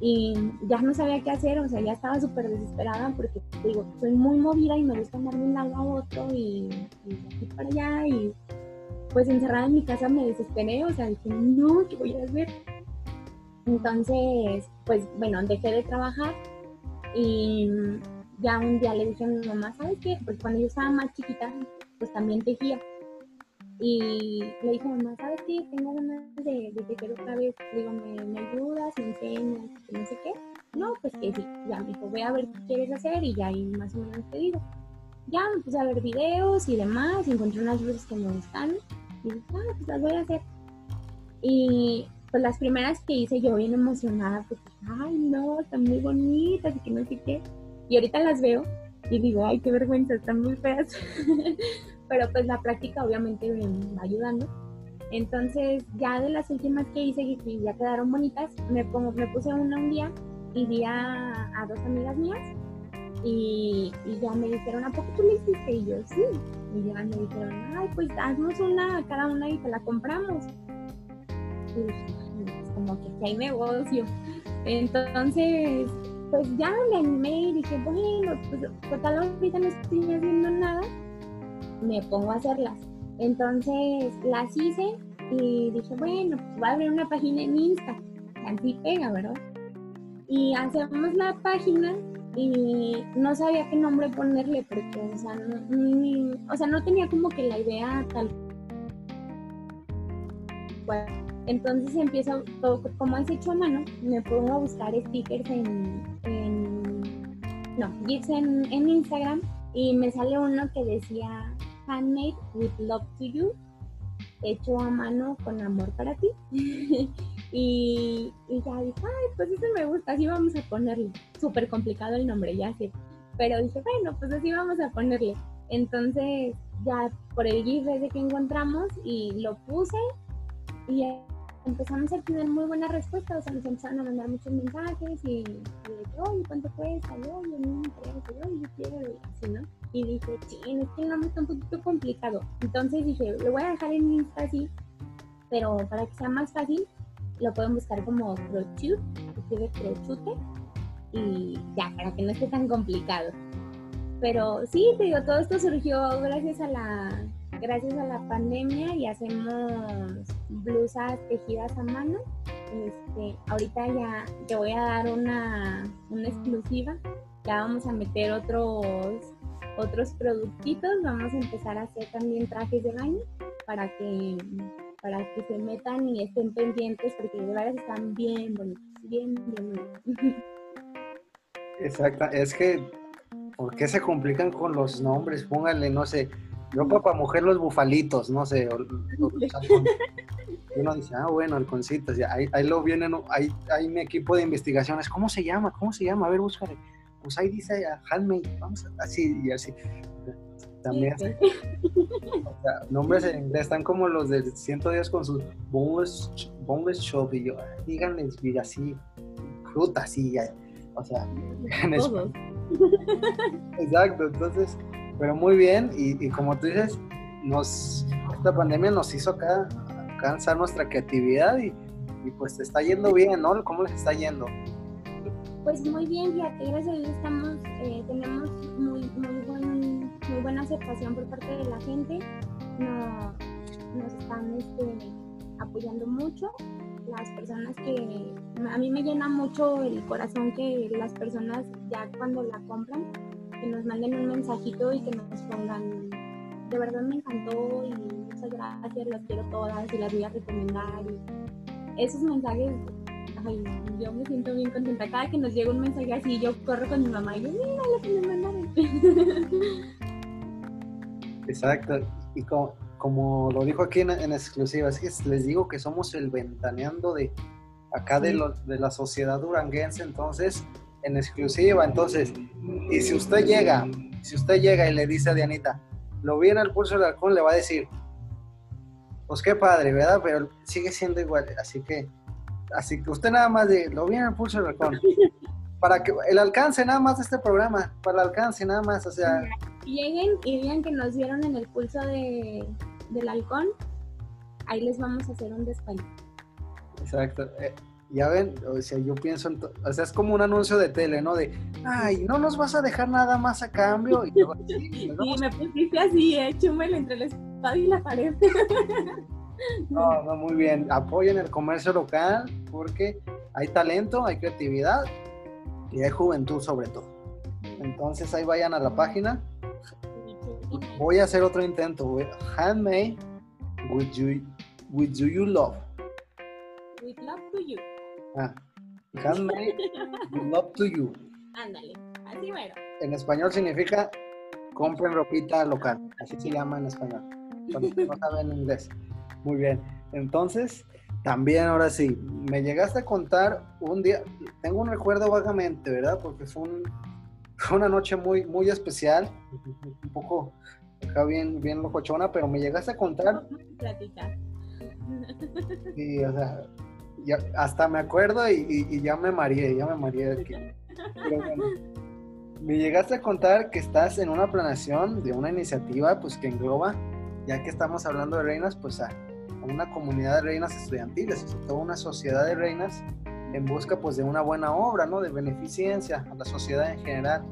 Y 0.00 0.34
ya 0.68 0.80
no 0.82 0.92
sabía 0.92 1.22
qué 1.22 1.30
hacer, 1.30 1.58
o 1.58 1.68
sea, 1.68 1.80
ya 1.80 1.92
estaba 1.92 2.20
súper 2.20 2.50
desesperada 2.50 3.12
porque, 3.16 3.40
digo, 3.64 3.86
soy 4.00 4.10
muy 4.10 4.38
movida 4.38 4.76
y 4.76 4.84
me 4.84 4.98
gusta 4.98 5.16
andar 5.16 5.34
de 5.34 5.42
un 5.42 5.54
lado 5.54 5.74
a 5.74 5.82
otro 5.82 6.28
y, 6.30 6.68
y 7.06 7.14
aquí 7.34 7.48
para 7.56 7.68
allá 7.68 8.06
y 8.06 8.34
pues 9.14 9.28
encerrada 9.28 9.66
en 9.66 9.74
mi 9.74 9.84
casa 9.84 10.08
me 10.08 10.26
desesperé, 10.26 10.84
o 10.84 10.92
sea, 10.92 11.06
dije, 11.06 11.28
no, 11.30 11.88
¿qué 11.88 11.96
voy 11.96 12.14
a 12.14 12.24
hacer? 12.24 12.48
Entonces, 13.64 14.68
pues 14.84 15.08
bueno, 15.16 15.40
dejé 15.44 15.70
de 15.70 15.82
trabajar 15.84 16.34
y 17.14 17.70
ya 18.40 18.58
un 18.58 18.80
día 18.80 18.92
le 18.92 19.06
dije 19.06 19.24
a 19.24 19.28
mi 19.28 19.46
mamá, 19.46 19.72
¿sabes 19.74 19.98
qué? 20.00 20.18
Pues 20.24 20.36
cuando 20.42 20.60
yo 20.60 20.66
estaba 20.66 20.90
más 20.90 21.14
chiquita, 21.14 21.54
pues 21.98 22.12
también 22.12 22.42
tejía. 22.42 22.80
Y 23.78 24.42
le 24.62 24.72
dije 24.72 24.84
a 24.84 24.88
mamá, 24.88 25.14
¿sabes 25.16 25.40
qué? 25.46 25.60
Tengo 25.70 25.94
ganas 25.94 26.34
de, 26.36 26.72
de 26.74 26.82
tejer 26.82 27.12
otra 27.12 27.36
vez. 27.36 27.54
Digo, 27.74 27.92
¿me, 27.92 28.24
¿me, 28.24 28.40
ayudas? 28.40 28.94
¿Me 28.98 29.10
enseñas? 29.10 29.70
No 29.92 30.06
sé 30.06 30.18
qué. 30.24 30.32
No, 30.76 30.92
pues 31.00 31.12
que 31.20 31.32
sí. 31.32 31.46
Ya 31.68 31.78
me 31.80 31.92
dijo, 31.92 32.08
voy 32.08 32.22
a 32.22 32.32
ver 32.32 32.48
qué 32.48 32.66
quieres 32.66 32.92
hacer 32.92 33.22
y 33.22 33.32
ya 33.34 33.46
ahí 33.46 33.64
más 33.78 33.94
o 33.94 33.98
menos 33.98 34.28
te 34.30 34.38
digo. 34.38 34.60
Ya 35.28 35.40
me 35.54 35.62
puse 35.62 35.78
a 35.78 35.84
ver 35.84 36.00
videos 36.00 36.68
y 36.68 36.76
demás, 36.76 37.28
encontré 37.28 37.62
unas 37.62 37.80
luces 37.80 38.04
que 38.06 38.16
me 38.16 38.30
gustaron 38.30 38.76
y 39.24 39.30
dije, 39.30 39.44
ah, 39.54 39.74
pues 39.76 39.88
las 39.88 40.00
voy 40.00 40.12
a 40.12 40.20
hacer. 40.20 40.40
Y 41.42 42.06
pues 42.30 42.42
las 42.42 42.58
primeras 42.58 43.00
que 43.00 43.14
hice 43.14 43.40
yo 43.40 43.56
bien 43.56 43.74
emocionada, 43.74 44.44
pues, 44.48 44.60
ay, 45.00 45.14
no, 45.18 45.60
están 45.60 45.84
muy 45.84 46.00
bonitas 46.00 46.74
y 46.76 46.80
que 46.80 46.90
no 46.90 47.04
sé 47.04 47.20
qué. 47.24 47.40
Y 47.88 47.96
ahorita 47.96 48.18
las 48.20 48.40
veo 48.40 48.62
y 49.10 49.18
digo, 49.18 49.46
ay, 49.46 49.60
qué 49.60 49.70
vergüenza, 49.70 50.14
están 50.14 50.40
muy 50.40 50.56
feas. 50.56 50.96
Pero 52.08 52.28
pues 52.32 52.46
la 52.46 52.60
práctica 52.60 53.04
obviamente 53.04 53.50
me 53.50 53.94
va 53.94 54.02
ayudando. 54.02 54.48
Entonces, 55.10 55.84
ya 55.96 56.20
de 56.20 56.30
las 56.30 56.50
últimas 56.50 56.86
que 56.88 57.04
hice 57.04 57.22
y 57.22 57.60
ya 57.62 57.74
quedaron 57.74 58.10
bonitas, 58.10 58.52
me, 58.70 58.84
pongo, 58.84 59.12
me 59.12 59.26
puse 59.28 59.48
una 59.52 59.76
un 59.76 59.90
día 59.90 60.10
y 60.54 60.66
vi 60.66 60.84
a, 60.84 61.50
a 61.56 61.66
dos 61.66 61.78
amigas 61.80 62.16
mías 62.16 62.56
y, 63.22 63.92
y, 64.06 64.20
ya 64.20 64.32
me 64.32 64.48
dijeron, 64.48 64.84
¿a 64.84 64.90
poco 64.90 65.08
tú 65.16 65.22
le 65.22 65.34
hiciste? 65.34 65.72
Y 65.72 65.84
yo, 65.86 65.96
sí. 66.06 66.22
Y 66.74 66.82
ya 66.82 66.94
me 66.94 67.16
dijeron, 67.16 67.76
ay, 67.76 67.88
pues 67.94 68.08
haznos 68.18 68.58
una 68.58 69.04
cada 69.08 69.28
una 69.28 69.48
y 69.48 69.58
te 69.58 69.68
la 69.68 69.78
compramos. 69.80 70.44
Y 71.76 71.80
dije, 71.80 72.06
pues 72.44 72.70
como 72.74 73.00
que 73.00 73.08
aquí 73.08 73.24
hay 73.24 73.36
negocio. 73.36 74.04
Entonces, 74.64 75.90
pues 76.30 76.56
ya 76.56 76.72
me 76.90 76.98
animé 76.98 77.40
y 77.48 77.52
dije, 77.54 77.80
bueno, 77.84 78.32
pues 78.50 78.62
total 78.90 79.18
ahorita 79.18 79.58
no 79.58 79.68
estoy 79.68 80.00
haciendo 80.00 80.50
nada, 80.50 80.80
me 81.82 82.02
pongo 82.02 82.32
a 82.32 82.36
hacerlas. 82.36 82.78
Entonces 83.18 84.12
las 84.24 84.56
hice 84.56 84.96
y 85.30 85.70
dije, 85.70 85.94
bueno, 85.96 86.36
pues 86.36 86.58
voy 86.58 86.68
a 86.68 86.72
abrir 86.72 86.92
una 86.92 87.08
página 87.08 87.42
en 87.42 87.56
Insta, 87.56 87.96
así 88.46 88.78
pega, 88.82 89.12
¿verdad? 89.12 89.34
Y 90.26 90.54
hacemos 90.54 91.14
la 91.14 91.34
página 91.42 91.94
y 92.36 93.04
no 93.16 93.34
sabía 93.34 93.68
qué 93.70 93.76
nombre 93.76 94.08
ponerle 94.08 94.64
porque, 94.68 95.10
o 95.12 95.16
sea, 95.16 95.34
no, 95.36 96.52
o 96.52 96.56
sea, 96.56 96.66
no 96.66 96.82
tenía 96.82 97.08
como 97.08 97.28
que 97.28 97.48
la 97.48 97.58
idea 97.58 98.06
tal 98.12 98.28
cual. 100.86 101.06
Entonces 101.46 101.94
empiezo, 101.94 102.42
todo, 102.60 102.82
como 102.96 103.16
es 103.18 103.28
hecho 103.28 103.52
a 103.52 103.54
mano, 103.54 103.84
me 104.02 104.22
pongo 104.22 104.54
a 104.54 104.58
buscar 104.58 104.94
stickers 105.08 105.48
en, 105.50 106.02
en 106.22 106.82
no, 107.78 107.92
GIFs 108.06 108.30
en, 108.30 108.72
en 108.72 108.88
Instagram 108.88 109.42
y 109.74 109.94
me 109.94 110.10
sale 110.10 110.38
uno 110.38 110.70
que 110.72 110.84
decía 110.84 111.54
Handmade 111.86 112.34
with 112.54 112.70
Love 112.78 113.04
to 113.18 113.24
You, 113.24 113.52
hecho 114.44 114.78
a 114.78 114.90
mano 114.90 115.36
con 115.42 115.60
amor 115.60 115.90
para 115.92 116.14
ti. 116.16 116.28
Y, 117.56 118.32
ya 118.48 118.82
dije, 118.82 119.00
ay, 119.04 119.26
pues 119.36 119.48
eso 119.48 119.62
me 119.76 119.84
gusta, 119.84 120.12
así 120.12 120.26
vamos 120.26 120.56
a 120.56 120.62
ponerle. 120.62 121.12
Súper 121.38 121.68
complicado 121.68 122.16
el 122.16 122.26
nombre, 122.26 122.56
ya 122.56 122.76
sé. 122.78 122.90
Pero 123.38 123.62
dije, 123.62 123.80
bueno, 123.80 124.16
pues 124.18 124.32
así 124.32 124.52
vamos 124.52 124.80
a 124.80 124.90
ponerle. 124.90 125.36
Entonces, 125.68 126.56
ya 126.84 127.12
por 127.36 127.46
el 127.46 127.62
GIF 127.62 127.86
ese 127.86 128.08
que 128.08 128.18
encontramos 128.18 128.88
y 129.04 129.40
lo 129.40 129.54
puse 129.68 129.96
y 130.88 131.04
empezamos 131.64 132.12
a 132.12 132.20
tener 132.22 132.48
muy 132.48 132.64
buena 132.64 132.88
respuesta. 132.88 133.38
O 133.38 133.42
sea, 133.42 133.52
nos 133.52 133.64
empezaron 133.64 134.00
a 134.00 134.02
mandar 134.02 134.28
muchos 134.28 134.52
mensajes 134.52 135.24
y, 135.24 135.30
y 135.30 135.44
dije, 135.44 136.20
oye, 136.28 136.42
¿cuánto 136.48 136.68
cuesta? 136.72 137.16
Yo, 137.18 137.40
yo 137.44 137.58
no 137.60 137.76
me 137.76 137.88
yo, 137.88 138.62
yo 138.62 138.68
quiero, 138.76 139.00
y 139.00 139.16
así, 139.28 139.48
¿no? 139.48 139.62
Y 139.94 140.02
dije, 140.02 140.38
sí, 140.48 140.56
es 140.66 140.88
que 140.90 141.02
el 141.02 141.08
nombre 141.08 141.28
está 141.28 141.40
un 141.40 141.46
poquito 141.46 141.80
complicado. 141.82 142.40
Entonces 142.60 143.06
dije, 143.06 143.36
lo 143.38 143.52
voy 143.52 143.62
a 143.62 143.70
dejar 143.70 143.92
en 143.92 144.12
Insta 144.12 144.42
así, 144.42 144.68
pero 145.48 145.76
para 145.88 146.04
que 146.04 146.14
sea 146.16 146.28
más 146.28 146.52
fácil, 146.52 146.84
lo 147.38 147.54
pueden 147.54 147.74
buscar 147.74 148.04
como 148.04 148.34
Crochute, 148.34 149.00
escribe 149.36 149.70
Crochute, 149.70 150.32
y 151.12 151.56
ya, 151.76 151.92
para 151.96 152.12
que 152.12 152.22
no 152.22 152.32
esté 152.32 152.48
tan 152.48 152.66
complicado. 152.66 153.30
Pero 154.20 154.66
sí, 154.66 154.94
te 154.98 155.04
digo, 155.04 155.22
todo 155.22 155.38
esto 155.38 155.60
surgió 155.60 156.20
gracias 156.20 156.60
a 156.60 156.66
la, 156.66 157.26
gracias 157.60 157.94
a 157.94 158.04
la 158.04 158.28
pandemia 158.28 158.96
y 158.96 159.06
hacemos 159.06 160.26
blusas 160.48 161.20
tejidas 161.28 161.76
a 161.78 161.84
mano. 161.84 162.18
Este, 162.72 163.36
ahorita 163.48 163.86
ya 163.86 164.24
te 164.48 164.56
voy 164.56 164.72
a 164.72 164.80
dar 164.80 165.12
una, 165.12 165.84
una 166.10 166.28
exclusiva. 166.28 166.96
Ya 167.44 167.60
vamos 167.60 167.86
a 167.86 167.92
meter 167.92 168.32
otros, 168.32 169.34
otros 169.76 170.12
productitos. 170.14 170.90
Vamos 171.02 171.32
a 171.32 171.36
empezar 171.36 171.78
a 171.78 171.82
hacer 171.82 172.06
también 172.12 172.46
trajes 172.48 172.82
de 172.82 172.92
baño 172.92 173.20
para 173.66 173.88
que 173.98 174.36
para 175.04 175.18
que 175.34 175.42
se 175.42 175.58
metan 175.58 176.08
y 176.08 176.22
estén 176.22 176.54
pendientes 176.54 177.12
porque 177.20 177.38
de 177.38 177.44
verdad 177.44 177.74
están 177.76 178.14
bien 178.14 178.54
bonitos, 178.54 178.82
bien, 179.02 179.34
bien 179.34 179.72
bonitos. 180.06 180.44
Exacto, 181.80 182.24
es 182.32 182.54
que, 182.54 182.82
¿por 183.54 183.74
qué 183.76 183.86
se 183.86 184.00
complican 184.00 184.50
con 184.50 184.72
los 184.72 185.02
nombres? 185.02 185.44
Pónganle, 185.44 185.90
no 185.90 186.06
sé, 186.06 186.30
yo 186.74 186.88
para 186.88 187.16
mujer 187.16 187.42
los 187.42 187.58
bufalitos, 187.58 188.30
no 188.30 188.46
sé, 188.46 188.68
o, 188.68 188.78
uno 190.76 190.94
dice, 190.94 191.14
ah, 191.14 191.26
bueno, 191.30 191.56
halconcitos, 191.56 192.18
ahí, 192.28 192.48
ahí 192.52 192.66
lo 192.66 192.82
vienen, 192.82 193.14
ahí, 193.28 193.52
hay 193.70 193.88
mi 193.88 194.00
equipo 194.00 194.36
de 194.36 194.42
investigaciones, 194.42 195.08
¿cómo 195.08 195.28
se 195.28 195.44
llama? 195.44 195.70
¿Cómo 195.70 195.92
se 195.92 196.04
llama? 196.04 196.26
A 196.26 196.30
ver, 196.30 196.40
búscale. 196.40 196.76
Pues 197.24 197.36
ahí 197.38 197.48
dice 197.48 197.82
handmade, 198.10 198.42
vamos 198.60 198.84
a, 198.84 199.02
así 199.02 199.40
y 199.42 199.50
así 199.50 199.72
también. 200.84 201.14
O 201.14 202.62
sea, 202.62 202.86
nombres 202.90 203.24
en 203.24 203.46
inglés 203.46 203.62
están 203.62 203.82
como 203.82 204.06
los 204.06 204.28
de 204.28 204.42
110 204.42 205.10
con 205.10 205.24
sus 205.24 205.42
boneless, 205.70 207.00
shop 207.00 207.34
y 207.34 207.44
yo, 207.44 207.56
díganles, 207.86 208.40
mira, 208.42 208.60
así, 208.62 208.94
fruta, 209.72 210.02
así, 210.02 210.36
o 210.94 211.02
sea, 211.02 211.26
en 211.82 211.94
Exacto, 213.78 214.26
entonces, 214.26 214.78
pero 215.18 215.34
muy 215.34 215.56
bien, 215.56 215.90
y, 215.96 216.28
como 216.28 216.56
tú 216.58 216.66
dices, 216.66 216.98
nos, 217.42 218.06
esta 218.36 218.54
pandemia 218.54 218.90
nos 218.90 219.14
hizo 219.14 219.30
acá 219.30 219.68
alcanzar 220.10 220.56
nuestra 220.56 220.88
creatividad 220.88 221.58
y, 221.58 221.72
y 222.24 222.30
pues 222.38 222.60
está 222.60 222.80
yendo 222.82 223.12
bien, 223.12 223.42
¿no? 223.42 223.62
¿Cómo 223.64 223.82
les 223.82 223.92
está 223.92 224.12
yendo? 224.12 224.46
Pues 225.64 225.82
muy 225.90 226.04
bien, 226.04 226.34
fíjate, 226.34 226.66
gracias 226.66 226.94
a 226.94 226.98
Dios 226.98 227.08
estamos, 227.08 227.56
eh, 227.64 228.04
tenemos 228.06 228.50
muy, 228.78 229.00
muy, 229.16 229.46
buen, 229.46 230.00
muy 230.00 230.42
buena 230.42 230.60
aceptación 230.60 231.14
por 231.14 231.24
parte 231.24 231.46
de 231.46 231.64
la 231.64 231.80
gente. 231.80 232.18
nos 233.96 234.12
están 234.12 234.58
este, 234.58 234.98
apoyando 235.60 236.06
mucho. 236.06 236.50
Las 237.08 237.30
personas 237.30 237.74
que 237.76 238.34
a 238.70 238.76
mí 238.76 238.90
me 238.90 239.02
llena 239.02 239.26
mucho 239.26 239.82
el 239.82 240.04
corazón 240.04 240.52
que 240.52 240.90
las 240.98 241.14
personas 241.14 241.64
ya 241.88 242.10
cuando 242.18 242.42
la 242.42 242.60
compran, 242.68 243.10
que 243.58 243.66
nos 243.66 243.86
manden 243.86 244.14
un 244.16 244.26
mensajito 244.26 244.92
y 244.92 245.00
que 245.00 245.12
nos 245.16 245.40
pongan, 245.44 246.10
de 246.68 246.78
verdad 246.78 247.00
me 247.00 247.16
encantó 247.16 247.84
y 247.84 247.94
muchas 247.94 248.50
gracias, 248.50 249.06
las 249.06 249.22
quiero 249.24 249.42
todas 249.50 249.90
y 249.94 249.96
las 249.96 250.12
voy 250.12 250.24
a 250.24 250.28
recomendar. 250.28 251.04
Esos 251.96 252.20
mensajes 252.20 252.70
ay, 253.46 253.64
yo 254.00 254.12
me 254.12 254.24
siento 254.26 254.54
bien 254.54 254.70
contenta. 254.70 255.10
Cada 255.10 255.30
que 255.30 255.38
nos 255.38 255.54
llega 255.54 255.70
un 255.70 255.80
mensaje 255.80 256.12
así, 256.12 256.38
yo 256.40 256.52
corro 256.64 256.88
con 256.88 257.02
mi 257.02 257.08
mamá 257.08 257.36
y 257.36 257.44
digo, 257.44 257.52
mira 257.52 257.76
lo 257.76 258.02
que 258.02 258.20
me 258.20 258.28
mandaron. 258.28 258.74
Exacto. 261.48 262.00
Y 262.34 262.42
como, 262.42 262.74
como 262.98 263.50
lo 263.52 263.64
dijo 263.64 263.82
aquí 263.82 264.00
en, 264.00 264.10
exclusiva, 264.10 264.88
es 264.88 264.98
que 264.98 265.10
les 265.28 265.46
digo 265.46 265.68
que 265.68 265.78
somos 265.78 266.14
el 266.14 266.30
ventaneando 266.30 267.14
de 267.14 267.32
acá 267.92 268.18
de, 268.18 268.36
de 268.66 268.78
la 268.78 268.90
sociedad 268.90 269.40
duranguense, 269.40 270.02
entonces, 270.02 270.64
en 271.02 271.16
exclusiva, 271.16 271.84
entonces, 271.84 272.32
y 272.90 273.00
si 273.00 273.14
usted 273.14 273.44
llega, 273.44 273.86
si 274.22 274.34
usted 274.34 274.60
llega 274.60 274.88
y 274.88 274.94
le 274.94 275.06
dice 275.06 275.30
a 275.30 275.34
Dianita, 275.34 275.80
lo 276.22 276.38
vi 276.38 276.48
en 276.48 276.58
el 276.58 276.72
pulso 276.72 276.94
del 276.94 277.04
halcón, 277.04 277.34
le 277.34 277.42
va 277.42 277.52
a 277.52 277.56
decir, 277.56 277.86
pues 279.26 279.42
qué 279.42 279.54
padre, 279.54 279.92
¿verdad? 279.92 280.20
Pero 280.22 280.48
sigue 280.64 280.90
siendo 280.90 281.20
igual, 281.20 281.44
así 281.60 281.82
que, 281.82 282.08
así 282.74 283.02
que 283.02 283.10
usted 283.10 283.30
nada 283.30 283.48
más 283.48 283.68
de, 283.68 283.88
lo 283.90 284.06
vi 284.06 284.16
en 284.16 284.24
el 284.24 284.34
pulso 284.34 284.58
del 284.58 284.68
halcón, 284.68 284.98
para 285.80 286.02
que 286.02 286.12
el 286.28 286.38
alcance 286.38 286.84
nada 286.84 287.00
más 287.00 287.18
de 287.18 287.24
este 287.24 287.38
programa, 287.38 287.92
para 288.02 288.22
el 288.22 288.28
alcance 288.28 288.64
nada 288.64 288.82
más, 288.82 289.06
o 289.06 289.10
sea. 289.10 289.42
Lleguen 289.84 290.38
y 290.44 290.62
digan 290.62 290.82
que 290.82 290.90
nos 290.90 291.14
dieron 291.14 291.44
en 291.44 291.56
el 291.56 291.68
pulso 291.68 292.00
de, 292.00 292.66
del 293.10 293.28
halcón, 293.28 293.68
ahí 294.66 294.80
les 294.80 294.98
vamos 294.98 295.28
a 295.28 295.32
hacer 295.32 295.52
un 295.52 295.64
descuento. 295.64 296.04
Exacto. 297.00 297.50
Eh, 297.60 297.74
ya 298.10 298.28
ven, 298.28 298.54
o 298.66 298.80
sea, 298.80 298.98
yo 298.98 299.14
pienso, 299.14 299.50
o 299.84 299.92
sea, 299.92 300.04
es 300.04 300.12
como 300.12 300.34
un 300.34 300.40
anuncio 300.40 300.78
de 300.78 300.88
tele, 300.88 301.20
¿no? 301.20 301.34
De, 301.34 301.52
ay, 301.84 302.24
no 302.28 302.38
nos 302.38 302.56
vas 302.56 302.74
a 302.74 302.80
dejar 302.80 303.08
nada 303.08 303.36
más 303.38 303.62
a 303.62 303.70
cambio. 303.70 304.24
Y 304.24 304.30
sí, 304.30 305.10
me 305.40 305.50
pusiste 305.50 305.98
así, 305.98 306.36
eh, 306.36 306.56
entre 306.62 307.16
la 307.16 307.24
espada 307.24 307.76
y 307.76 307.86
la 307.88 308.02
pared. 308.02 308.34
no, 309.90 310.22
no, 310.22 310.36
muy 310.36 310.54
bien. 310.54 310.86
Apoyen 310.90 311.38
el 311.38 311.50
comercio 311.50 311.92
local 311.92 312.44
porque 312.70 313.20
hay 313.54 313.68
talento, 313.68 314.24
hay 314.26 314.38
creatividad 314.38 315.04
y 315.90 316.02
hay 316.02 316.10
juventud 316.10 316.60
sobre 316.60 316.88
todo. 316.88 317.04
Entonces 317.80 318.32
ahí 318.34 318.44
vayan 318.44 318.74
a 318.74 318.78
la 318.78 318.94
página. 318.94 319.42
Voy 320.98 321.18
a 321.18 321.24
hacer 321.24 321.42
otro 321.42 321.62
intento. 321.62 322.16
Handmade 322.56 323.16
with 323.90 324.10
you, 324.12 324.42
with 324.90 325.12
you 325.14 325.46
love. 325.46 325.76
With 327.02 327.18
love 327.18 327.40
to 327.52 327.60
you. 327.60 327.78
Ah, 328.36 328.54
handmade 329.14 329.76
with 330.32 330.42
love 330.52 330.72
to 330.74 330.86
you. 330.86 331.12
Ándale, 331.54 331.92
así 332.26 332.50
bueno. 332.50 332.74
En 333.00 333.12
español 333.12 333.52
significa 333.52 334.10
compren 334.74 335.12
ropita 335.12 335.64
local. 335.64 335.98
Así 336.20 336.36
se 336.40 336.50
llama 336.50 336.78
en 336.78 336.86
español. 336.86 337.22
no 337.68 338.16
saben 338.16 338.52
inglés. 338.52 338.88
Muy 339.44 339.56
bien. 339.56 339.80
Entonces, 340.12 340.84
también 341.22 341.64
ahora 341.64 341.90
sí, 341.90 342.18
me 342.50 342.62
llegaste 342.62 343.00
a 343.00 343.04
contar 343.04 343.76
un 343.80 344.02
día, 344.02 344.22
tengo 344.62 344.80
un 344.80 344.88
recuerdo 344.88 345.30
vagamente, 345.30 345.90
¿verdad? 345.90 346.18
Porque 346.22 346.46
fue, 346.46 346.68
una 347.72 347.88
noche 347.88 348.16
muy, 348.16 348.44
muy 348.44 348.68
especial, 348.68 349.28
un 350.02 350.10
poco 350.10 350.52
acá 351.08 351.24
bien, 351.24 351.60
bien 351.60 351.82
locochona, 351.82 352.30
pero 352.30 352.48
me 352.48 352.58
llegaste 352.58 352.92
a 352.92 352.96
contar. 352.96 353.46
Platicar. 353.78 354.36
Sí, 355.94 356.24
o 356.24 356.32
sea, 356.32 356.62
hasta 357.56 357.88
me 357.88 357.98
acuerdo 357.98 358.48
y, 358.50 359.00
ya 359.02 359.16
me 359.16 359.30
mareé, 359.30 359.76
ya 359.76 359.86
me 359.86 359.96
mareé 359.96 360.34
de 360.34 360.42
aquí. 360.42 360.54
me 362.60 362.78
llegaste 362.78 363.14
a 363.14 363.22
contar 363.22 363.70
que 363.70 363.78
estás 363.78 364.18
en 364.18 364.28
una 364.28 364.50
planeación 364.50 365.22
de 365.22 365.32
una 365.32 365.50
iniciativa 365.50 366.18
pues 366.20 366.36
que 366.38 366.48
engloba, 366.48 366.94
ya 367.46 367.62
que 367.62 367.70
estamos 367.70 368.06
hablando 368.06 368.36
de 368.38 368.42
reinas, 368.42 368.76
pues 368.76 369.00
a 369.00 369.10
una 369.62 369.90
comunidad 369.92 370.36
de 370.36 370.42
reinas 370.42 370.74
estudiantiles, 370.74 371.56
toda 371.66 371.80
una 371.80 371.96
sociedad 371.96 372.44
de 372.46 372.54
reinas 372.54 373.02
en 373.52 373.64
busca 373.64 374.00
pues 374.00 374.16
de 374.16 374.24
una 374.24 374.40
buena 374.40 374.74
obra, 374.74 375.06
¿no? 375.06 375.20
De 375.20 375.30
beneficencia 375.30 376.26
a 376.30 376.34
la 376.34 376.44
sociedad 376.44 376.90
en 376.90 376.98
general. 377.00 377.44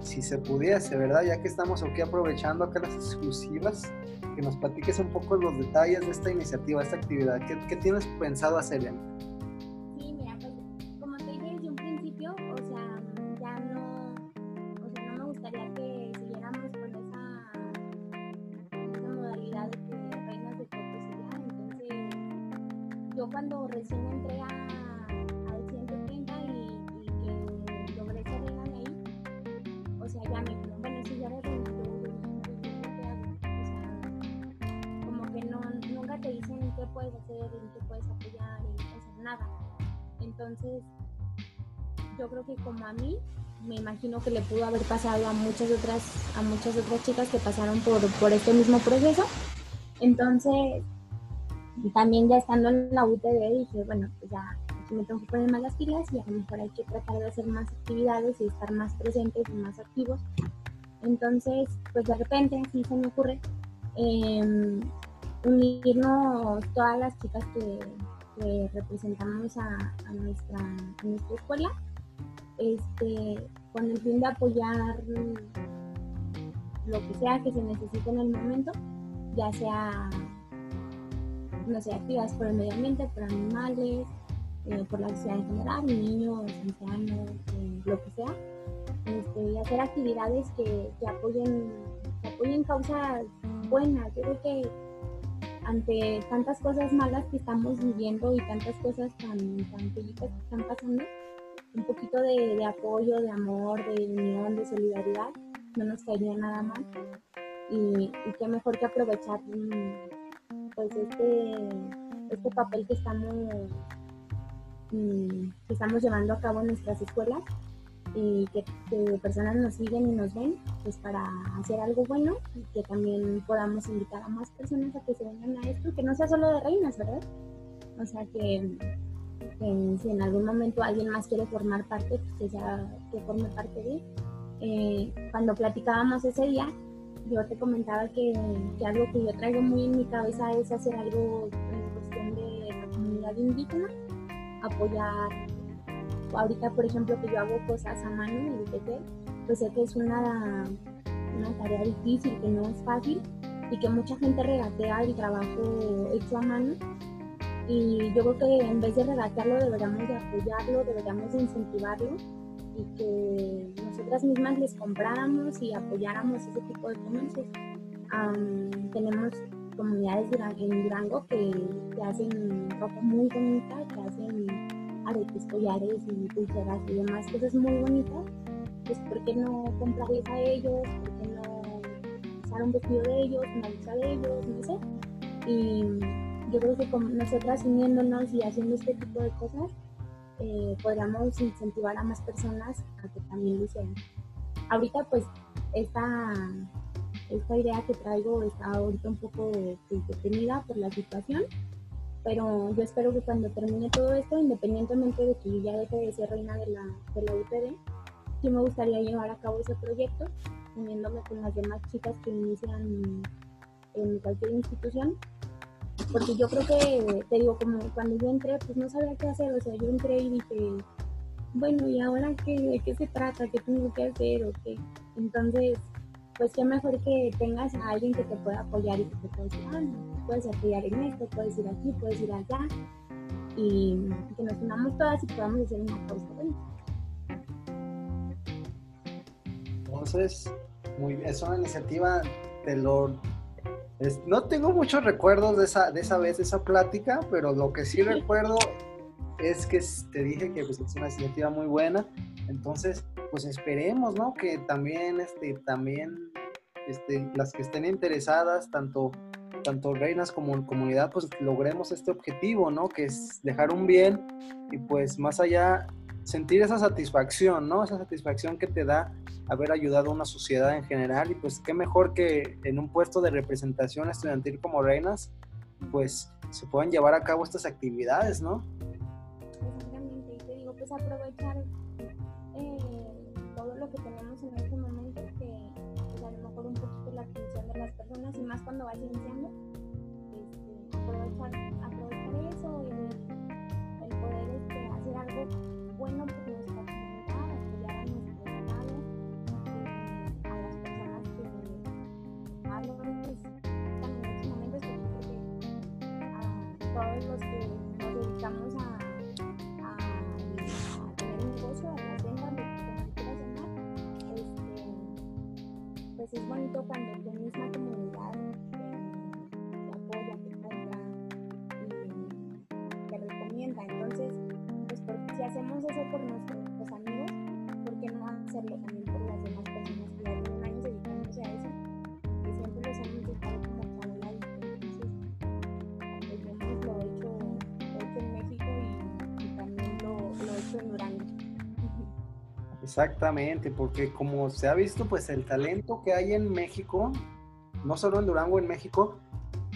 Si 0.00 0.20
se 0.20 0.38
pudiese, 0.38 0.96
¿verdad? 0.96 1.22
Ya 1.22 1.40
que 1.40 1.48
estamos 1.48 1.82
aquí 1.82 2.02
aprovechando 2.02 2.64
acá 2.64 2.80
las 2.80 2.94
exclusivas, 2.94 3.90
que 4.36 4.42
nos 4.42 4.56
platiques 4.58 4.98
un 4.98 5.08
poco 5.08 5.36
los 5.36 5.56
detalles 5.58 6.00
de 6.00 6.10
esta 6.10 6.30
iniciativa, 6.30 6.82
esta 6.82 6.96
actividad. 6.96 7.40
¿Qué, 7.46 7.58
qué 7.68 7.76
tienes 7.76 8.06
pensado 8.20 8.58
hacer, 8.58 8.92
en 37.52 37.68
qué 37.72 37.80
puedes 37.86 38.04
apoyar, 38.08 38.60
en 38.60 38.74
hacer 38.74 39.22
nada. 39.22 39.48
Entonces, 40.20 40.82
yo 42.18 42.28
creo 42.28 42.44
que 42.44 42.54
como 42.56 42.86
a 42.86 42.92
mí, 42.92 43.16
me 43.66 43.76
imagino 43.76 44.20
que 44.20 44.30
le 44.30 44.40
pudo 44.42 44.64
haber 44.64 44.82
pasado 44.82 45.26
a 45.26 45.32
muchas 45.32 45.70
otras, 45.70 46.36
a 46.36 46.42
muchas 46.42 46.76
otras 46.76 47.02
chicas 47.04 47.28
que 47.28 47.38
pasaron 47.38 47.80
por, 47.80 48.00
por 48.20 48.32
este 48.32 48.52
mismo 48.52 48.78
proceso. 48.78 49.24
Entonces, 50.00 50.82
también 51.94 52.28
ya 52.28 52.38
estando 52.38 52.68
en 52.68 52.88
la 52.90 53.04
UTD 53.04 53.58
dije, 53.58 53.84
bueno, 53.84 54.08
pues 54.18 54.30
ya 54.30 54.58
me 54.90 55.04
tengo 55.04 55.20
que 55.20 55.26
poner 55.26 55.50
más 55.50 55.62
las 55.62 55.74
pilas 55.74 56.06
y 56.12 56.18
a 56.18 56.24
lo 56.26 56.38
mejor 56.38 56.60
hay 56.60 56.70
que 56.70 56.84
tratar 56.84 57.18
de 57.18 57.26
hacer 57.26 57.46
más 57.46 57.68
actividades 57.68 58.40
y 58.40 58.46
estar 58.46 58.72
más 58.72 58.94
presentes 58.94 59.44
y 59.48 59.52
más 59.52 59.78
activos. 59.78 60.20
Entonces, 61.02 61.68
pues 61.92 62.04
de 62.04 62.14
repente 62.14 62.60
así 62.66 62.82
se 62.84 62.94
me 62.94 63.06
ocurre 63.08 63.40
em, 63.96 64.80
unirnos 65.46 66.64
todas 66.74 66.98
las 66.98 67.18
chicas 67.18 67.44
que, 67.54 67.78
representamos 68.74 69.56
a, 69.56 69.78
nuestra, 70.12 70.58
nuestra 71.02 71.36
escuela 71.36 71.70
este, 72.58 73.48
con 73.72 73.90
el 73.90 73.98
fin 73.98 74.20
de 74.20 74.26
apoyar 74.26 75.02
lo 76.86 76.98
que 76.98 77.14
sea 77.18 77.42
que 77.42 77.50
se 77.50 77.62
necesite 77.62 78.10
en 78.10 78.20
el 78.20 78.28
momento, 78.28 78.72
ya 79.36 79.50
sea 79.54 80.10
no 81.66 81.80
sé, 81.80 81.94
activas 81.94 82.32
por 82.34 82.48
el 82.48 82.56
medio 82.56 82.72
ambiente, 82.72 83.08
por 83.14 83.24
animales, 83.24 84.06
eh, 84.66 84.84
por 84.88 85.00
la 85.00 85.08
sociedad 85.08 85.38
en 85.38 85.46
general, 85.48 85.86
niños, 85.86 86.52
ancianos, 86.62 87.30
eh, 87.54 87.80
lo 87.84 88.02
que 88.02 88.10
sea, 88.10 88.34
este, 89.06 89.52
y 89.52 89.56
hacer 89.56 89.80
actividades 89.80 90.50
que, 90.56 90.90
que, 91.00 91.08
apoyen, 91.08 91.72
que 92.22 92.28
apoyen 92.28 92.64
causas 92.64 93.24
buenas. 93.68 94.14
Yo 94.14 94.22
creo 94.22 94.42
que 94.42 94.85
ante 95.66 96.20
tantas 96.30 96.60
cosas 96.60 96.92
malas 96.92 97.24
que 97.26 97.38
estamos 97.38 97.78
viviendo 97.78 98.34
y 98.34 98.38
tantas 98.46 98.76
cosas 98.76 99.16
tan, 99.18 99.36
tan 99.38 99.94
que 99.94 100.00
están 100.00 100.62
pasando, 100.68 101.04
un 101.74 101.84
poquito 101.84 102.20
de, 102.22 102.64
apoyo, 102.64 103.20
de 103.20 103.30
amor, 103.30 103.84
de 103.94 104.06
unión, 104.06 104.56
de 104.56 104.64
solidaridad, 104.64 105.30
no 105.76 105.84
nos 105.84 106.04
caería 106.04 106.36
nada 106.36 106.62
mal. 106.62 106.86
Y, 107.70 108.12
qué 108.38 108.48
mejor 108.48 108.78
que 108.78 108.86
aprovechar 108.86 109.40
pues 110.74 110.94
este, 110.94 111.68
este 112.30 112.50
papel 112.54 112.86
que 112.86 112.94
estamos, 112.94 113.34
mm, 114.92 115.50
que 115.66 115.72
estamos 115.72 116.02
llevando 116.02 116.34
a 116.34 116.40
cabo 116.40 116.60
en 116.60 116.68
nuestras 116.68 117.02
escuelas 117.02 117.42
y 118.16 118.46
que, 118.46 118.64
personas 119.18 119.56
nos 119.56 119.74
siguen 119.74 120.08
y 120.08 120.16
nos 120.16 120.34
ven, 120.34 120.56
pues 120.82 120.96
para 120.96 121.22
hacer 121.60 121.78
algo 121.78 122.02
bueno 122.04 122.36
y 122.54 122.62
que 122.72 122.82
también 122.82 123.44
podamos 123.46 123.86
invitar 123.88 124.22
a 124.22 124.28
más 124.28 124.50
personas 124.52 124.96
a 124.96 125.04
que 125.04 125.14
se 125.14 125.24
vengan 125.24 125.58
a 125.58 125.68
esto, 125.68 125.94
que 125.94 126.02
no 126.02 126.14
sea 126.14 126.26
solo 126.26 126.50
de 126.50 126.60
reinas, 126.60 126.96
¿verdad? 126.96 127.20
O 128.00 128.06
sea 128.06 128.24
que, 128.32 128.70
si 129.58 130.10
en 130.10 130.22
algún 130.22 130.46
momento 130.46 130.82
alguien 130.82 131.10
más 131.10 131.28
quiere 131.28 131.46
formar 131.46 131.86
parte, 131.88 132.18
pues 132.18 132.32
que, 132.38 132.48
sea, 132.48 132.90
que 133.12 133.20
forme 133.20 133.48
parte 133.50 133.82
de. 133.82 134.02
Eh, 134.60 135.12
cuando 135.30 135.54
platicábamos 135.54 136.24
ese 136.24 136.46
día, 136.46 136.72
yo 137.30 137.44
te 137.46 137.56
comentaba 137.56 138.08
que, 138.08 138.32
algo 138.86 139.04
que 139.12 139.24
yo 139.24 139.32
traigo 139.36 139.60
muy 139.60 139.84
en 139.84 139.98
mi 139.98 140.04
cabeza 140.06 140.50
es 140.52 140.72
hacer 140.72 140.94
algo 140.96 141.50
en 141.52 141.90
cuestión 141.90 142.34
de 142.34 142.68
la 142.74 142.90
comunidad 142.92 143.36
indígena, 143.36 143.88
apoyar. 144.62 145.55
Ahorita, 146.38 146.70
por 146.70 146.84
ejemplo, 146.84 147.20
que 147.20 147.28
yo 147.32 147.40
hago 147.40 147.58
cosas 147.66 148.02
a 148.04 148.10
mano 148.10 148.32
en 148.32 148.52
el 148.52 148.64
pues 149.46 149.60
sé 149.60 149.70
que 149.70 149.82
es 149.82 149.94
una, 149.94 150.64
una 151.36 151.58
tarea 151.58 151.82
difícil, 151.84 152.40
que 152.40 152.48
no 152.48 152.62
es 152.62 152.82
fácil 152.84 153.20
y 153.70 153.78
que 153.78 153.88
mucha 153.88 154.16
gente 154.16 154.42
regatea 154.42 155.02
el 155.02 155.14
trabajo 155.14 156.10
hecho 156.12 156.38
a 156.38 156.42
mano. 156.42 156.74
Y 157.68 158.12
yo 158.14 158.22
creo 158.22 158.38
que 158.38 158.66
en 158.66 158.80
vez 158.80 158.94
de 158.96 159.04
regatearlo, 159.04 159.58
deberíamos 159.58 160.08
de 160.08 160.16
apoyarlo, 160.16 160.84
deberíamos 160.84 161.32
de 161.32 161.42
incentivarlo 161.42 162.16
y 162.76 162.84
que 162.96 163.82
nosotras 163.84 164.22
mismas 164.24 164.58
les 164.58 164.74
compráramos 164.74 165.60
y 165.62 165.72
apoyáramos 165.74 166.42
ese 166.42 166.60
tipo 166.60 166.88
de 166.88 166.96
comercios. 166.96 167.46
tenemos 168.92 169.32
comunidades 169.76 170.30
en 170.58 170.82
Durango 170.82 171.26
que, 171.26 171.50
que, 171.94 172.02
hacen 172.02 172.70
ropa 172.80 173.00
muy 173.02 173.28
bonita, 173.28 173.76
que 173.88 174.00
hacen 174.00 174.46
aretes, 175.06 175.46
collares 175.50 176.02
y 176.08 176.28
pulseras 176.34 176.80
y 176.88 176.94
demás 176.94 177.26
cosas 177.32 177.54
muy 177.54 177.78
bonitas, 177.78 178.24
pues 178.84 178.98
¿por 179.00 179.24
qué 179.24 179.34
no 179.34 179.64
comprarles 179.78 180.24
a 180.28 180.40
ellos? 180.40 180.82
¿Por 181.00 181.10
qué 181.18 181.28
no 181.28 181.80
usar 182.44 182.62
un 182.62 182.72
vestido 182.72 183.02
de 183.02 183.22
ellos, 183.22 183.42
una 183.56 183.68
blusa 183.68 183.94
de 183.94 184.12
ellos? 184.12 184.46
No 184.46 184.62
sé. 184.62 184.78
Y 185.48 185.82
yo 186.52 186.60
creo 186.60 186.76
que 186.76 186.90
con 186.90 187.16
nosotras 187.16 187.64
uniéndonos 187.64 188.32
y 188.32 188.42
haciendo 188.42 188.74
este 188.74 188.94
tipo 188.94 189.20
de 189.20 189.30
cosas, 189.30 189.72
eh, 190.38 190.76
podríamos 190.82 191.40
incentivar 191.40 191.96
a 191.96 192.02
más 192.02 192.20
personas 192.20 192.84
a 193.02 193.08
que 193.08 193.20
también 193.20 193.58
lo 193.58 193.64
hicieran. 193.64 193.94
Ahorita 194.68 195.04
pues 195.08 195.24
esta, 195.74 196.32
esta 197.30 197.56
idea 197.56 197.82
que 197.86 197.94
traigo 197.94 198.42
está 198.42 198.66
ahorita 198.72 199.08
un 199.08 199.16
poco 199.16 199.50
detenida 199.90 200.62
por 200.66 200.76
la 200.76 200.90
situación, 200.90 201.44
pero 202.26 202.74
yo 202.74 202.82
espero 202.82 203.12
que 203.12 203.20
cuando 203.20 203.48
termine 203.50 203.88
todo 203.90 204.12
esto, 204.12 204.36
independientemente 204.36 205.24
de 205.24 205.34
que 205.36 205.62
ya 205.62 205.76
deje 205.76 205.96
de 205.96 206.12
ser 206.12 206.28
reina 206.28 206.56
de 206.58 206.66
la, 206.66 206.82
de 207.14 207.22
la 207.22 207.32
sí 208.42 208.50
me 208.50 208.60
gustaría 208.62 209.00
llevar 209.00 209.30
a 209.30 209.36
cabo 209.36 209.60
ese 209.60 209.76
proyecto, 209.76 210.24
uniéndome 210.74 211.20
con 211.28 211.40
las 211.40 211.54
demás 211.54 211.80
chicas 211.92 212.16
que 212.24 212.30
inician 212.30 213.22
en 213.94 214.18
cualquier 214.18 214.50
institución 214.50 215.16
porque 216.10 216.34
yo 216.36 216.48
creo 216.48 216.66
que, 216.66 217.24
te 217.30 217.36
digo, 217.36 217.56
como 217.58 217.78
cuando 217.94 218.16
yo 218.16 218.28
entré, 218.28 218.58
pues 218.58 218.76
no 218.76 218.88
sabía 218.88 219.14
qué 219.16 219.28
hacer, 219.28 219.52
o 219.52 219.60
sea, 219.60 219.74
yo 219.76 219.88
entré 219.88 220.18
y 220.18 220.30
dije, 220.30 220.84
bueno, 221.54 221.88
¿y 221.88 222.00
ahora 222.00 222.34
qué, 222.44 222.58
de 222.60 222.80
qué 222.80 222.94
se 222.94 223.06
trata? 223.06 223.46
¿Qué 223.46 223.60
tengo 223.60 223.92
que 223.94 224.04
hacer 224.04 224.44
o 224.44 224.52
qué? 224.64 224.76
Entonces, 225.16 225.78
pues 226.36 226.52
qué 226.52 226.64
mejor 226.64 226.98
que 227.00 227.30
tengas 227.38 227.74
a 227.76 227.90
alguien 227.90 228.12
que 228.12 228.24
te 228.24 228.36
pueda 228.36 228.60
apoyar 228.60 228.98
y 228.98 229.04
que 229.04 229.16
te 229.16 229.28
pueda 229.28 229.44
decir, 229.44 229.60
puedes 230.26 230.46
apoyar 230.46 230.84
en 230.84 231.04
esto, 231.04 231.26
puedes 231.34 231.58
ir 231.58 231.68
aquí, 231.68 231.92
puedes 232.00 232.20
ir 232.20 232.32
allá, 232.32 232.58
y 233.56 234.08
que 234.36 234.42
nos 234.42 234.56
unamos 234.60 234.98
todas 234.98 235.22
y 235.22 235.26
podamos 235.26 235.60
hacer 235.66 235.80
una 235.80 236.06
cosa 236.06 236.26
buena. 236.34 236.56
Entonces, 239.64 240.52
muy, 240.98 241.14
es 241.24 241.42
una 241.42 241.56
iniciativa 241.56 242.20
de 242.64 242.76
lo 242.76 243.18
no 244.26 244.44
tengo 244.44 244.72
muchos 244.72 245.04
recuerdos 245.04 245.56
de 245.56 245.64
esa, 245.64 245.90
de 245.90 246.02
esa 246.02 246.18
vez, 246.18 246.36
de 246.36 246.42
esa 246.42 246.62
plática, 246.62 247.20
pero 247.30 247.54
lo 247.54 247.72
que 247.72 247.84
sí 247.84 248.02
recuerdo 248.02 248.58
es 249.38 249.66
que 249.66 249.80
te 250.12 250.22
dije 250.22 250.52
que 250.52 250.64
pues, 250.64 250.80
es 250.80 250.94
una 250.96 251.08
iniciativa 251.08 251.50
muy 251.50 251.66
buena. 251.66 252.06
Entonces, 252.48 253.04
pues 253.30 253.44
esperemos, 253.44 254.14
¿no? 254.14 254.34
Que 254.34 254.58
también, 254.58 255.20
este, 255.20 255.54
también 255.64 256.30
este, 256.86 257.28
las 257.34 257.52
que 257.52 257.62
estén 257.62 257.84
interesadas, 257.84 258.70
tanto, 258.70 259.12
tanto 259.66 259.92
reinas 259.92 260.30
como 260.30 260.64
comunidad, 260.64 261.10
pues 261.10 261.28
logremos 261.40 261.90
este 261.90 262.12
objetivo, 262.12 262.70
¿no? 262.70 262.88
Que 262.88 263.06
es 263.06 263.42
dejar 263.42 263.74
un 263.74 263.86
bien 263.86 264.26
y 264.70 264.78
pues 264.78 265.18
más 265.18 265.40
allá 265.40 265.88
sentir 266.22 266.62
esa 266.62 266.78
satisfacción, 266.78 267.68
¿no? 267.68 267.82
Esa 267.82 267.98
satisfacción 267.98 268.58
que 268.58 268.68
te 268.68 268.84
da 268.84 269.12
haber 269.48 269.72
ayudado 269.72 270.10
a 270.10 270.14
una 270.14 270.24
sociedad 270.24 270.76
en 270.76 270.84
general 270.84 271.32
y 271.32 271.34
pues 271.34 271.60
qué 271.60 271.74
mejor 271.74 272.14
que 272.14 272.58
en 272.64 272.78
un 272.78 272.88
puesto 272.88 273.20
de 273.20 273.30
representación 273.30 274.08
estudiantil 274.08 274.60
como 274.60 274.82
reinas, 274.82 275.32
pues 275.90 276.32
se 276.50 276.66
puedan 276.66 276.90
llevar 276.90 277.14
a 277.14 277.24
cabo 277.24 277.42
estas 277.42 277.66
actividades, 277.66 278.40
¿no? 278.40 278.64
Exactamente, 279.50 280.34
y 280.34 280.38
te 280.38 280.54
digo, 280.54 280.74
pues 280.74 280.92
aprovechar 280.92 281.56
eh, 282.54 282.76
todo 283.56 283.74
lo 283.74 283.90
que 283.90 283.96
tenemos 283.98 284.42
en 284.44 284.54
este 284.56 284.75
atención 287.30 287.68
de 287.72 287.78
las 287.78 287.92
personas 287.92 288.36
y 288.36 288.42
más 288.42 288.62
cuando 288.62 288.84
vas 288.84 288.96
iniciando, 288.96 289.50
este, 290.32 290.96
aprovechar, 290.96 291.54
aprovechar 291.84 292.34
eso 292.54 292.84
y 292.84 292.90
el 294.04 294.10
poder 294.20 294.48
este, 294.50 294.86
hacer 294.88 295.16
algo 295.16 295.46
bueno 295.98 296.26
todos 306.96 307.24
los 307.26 307.40
que 307.40 307.68
nos 307.98 308.14
dedicamos 308.14 308.74
a, 308.76 308.78
a, 308.78 308.95
este, 316.36 316.42
pues 316.42 316.42
es 316.42 316.48
bonito 316.48 316.84
cuando 316.86 318.05
Exactamente, 342.96 343.70
porque 343.70 344.10
como 344.10 344.48
se 344.48 344.68
ha 344.68 344.74
visto, 344.74 345.04
pues 345.04 345.28
el 345.28 345.44
talento 345.44 346.00
que 346.02 346.14
hay 346.14 346.32
en 346.32 346.50
México, 346.50 347.12
no 347.84 347.94
solo 347.98 348.18
en 348.20 348.24
Durango, 348.24 348.58
en 348.58 348.66
México, 348.66 349.18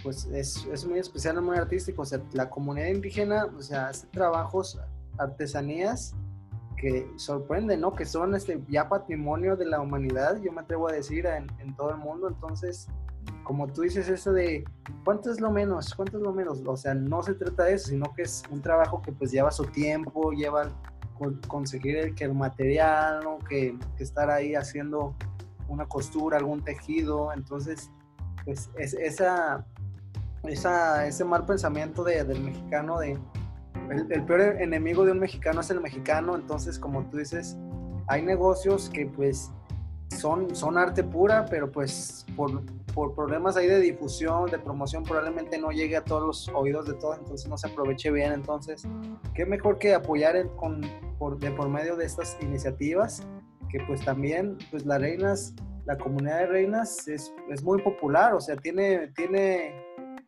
pues 0.02 0.24
es, 0.32 0.64
es 0.72 0.86
muy 0.86 1.00
especial, 1.00 1.42
muy 1.42 1.58
artístico. 1.58 2.00
O 2.00 2.06
sea, 2.06 2.22
la 2.32 2.48
comunidad 2.48 2.86
indígena, 2.86 3.44
o 3.44 3.60
sea, 3.60 3.88
hace 3.88 4.06
trabajos, 4.06 4.80
artesanías 5.18 6.14
que 6.78 7.06
sorprenden, 7.16 7.82
¿no? 7.82 7.92
Que 7.92 8.06
son 8.06 8.34
este, 8.34 8.58
ya 8.70 8.88
patrimonio 8.88 9.54
de 9.54 9.66
la 9.66 9.82
humanidad, 9.82 10.40
yo 10.40 10.50
me 10.50 10.62
atrevo 10.62 10.88
a 10.88 10.92
decir, 10.92 11.26
en, 11.26 11.46
en 11.58 11.76
todo 11.76 11.90
el 11.90 11.98
mundo. 11.98 12.26
Entonces, 12.26 12.88
como 13.44 13.66
tú 13.66 13.82
dices, 13.82 14.08
eso 14.08 14.32
de 14.32 14.64
cuánto 15.04 15.30
es 15.30 15.42
lo 15.42 15.50
menos, 15.50 15.92
cuánto 15.94 16.16
es 16.16 16.22
lo 16.22 16.32
menos, 16.32 16.62
o 16.64 16.76
sea, 16.76 16.94
no 16.94 17.22
se 17.22 17.34
trata 17.34 17.64
de 17.64 17.74
eso, 17.74 17.88
sino 17.88 18.14
que 18.14 18.22
es 18.22 18.42
un 18.50 18.62
trabajo 18.62 19.02
que 19.02 19.12
pues 19.12 19.30
lleva 19.30 19.50
su 19.50 19.64
tiempo, 19.66 20.32
lleva 20.32 20.70
conseguir 21.46 21.96
el, 21.96 22.14
que 22.14 22.24
el 22.24 22.34
material, 22.34 23.20
que, 23.48 23.76
estar 23.98 24.30
ahí 24.30 24.54
haciendo 24.54 25.14
una 25.68 25.86
costura, 25.86 26.38
algún 26.38 26.62
tejido, 26.64 27.32
entonces, 27.32 27.90
pues 28.44 28.70
es, 28.76 28.94
esa, 28.94 29.64
esa, 30.44 31.06
ese 31.06 31.24
mal 31.24 31.44
pensamiento 31.44 32.02
de, 32.04 32.24
del 32.24 32.40
mexicano, 32.40 32.98
de 32.98 33.18
el, 33.90 34.24
peor 34.24 34.40
enemigo 34.60 35.04
de 35.04 35.12
un 35.12 35.18
mexicano 35.18 35.60
es 35.60 35.70
el 35.70 35.80
mexicano, 35.80 36.36
entonces, 36.36 36.78
como 36.78 37.04
tú 37.06 37.18
dices, 37.18 37.56
hay 38.06 38.22
negocios 38.22 38.88
que 38.88 39.06
pues 39.06 39.50
son, 40.16 40.54
son 40.54 40.78
arte 40.78 41.02
pura, 41.02 41.46
pero 41.46 41.70
pues 41.70 42.24
por, 42.36 42.62
por 42.94 43.14
problemas 43.14 43.56
ahí 43.56 43.66
de 43.66 43.80
difusión, 43.80 44.50
de 44.50 44.58
promoción, 44.58 45.04
probablemente 45.04 45.58
no 45.58 45.70
llegue 45.70 45.96
a 45.96 46.04
todos 46.04 46.22
los 46.22 46.48
oídos 46.48 46.86
de 46.86 46.94
todos, 46.94 47.18
entonces 47.18 47.48
no 47.48 47.56
se 47.56 47.68
aproveche 47.68 48.10
bien. 48.10 48.32
Entonces, 48.32 48.86
qué 49.34 49.46
mejor 49.46 49.78
que 49.78 49.94
apoyar 49.94 50.36
el, 50.36 50.48
con, 50.50 50.82
por, 51.18 51.38
de 51.38 51.50
por 51.50 51.68
medio 51.68 51.96
de 51.96 52.04
estas 52.04 52.36
iniciativas, 52.42 53.26
que 53.68 53.80
pues 53.86 54.04
también, 54.04 54.58
pues 54.70 54.84
las 54.86 55.00
reinas, 55.00 55.54
la 55.86 55.96
comunidad 55.96 56.40
de 56.40 56.46
reinas 56.46 57.08
es, 57.08 57.32
es 57.48 57.62
muy 57.62 57.80
popular, 57.82 58.34
o 58.34 58.40
sea, 58.40 58.56
tiene, 58.56 59.08
tiene 59.08 59.74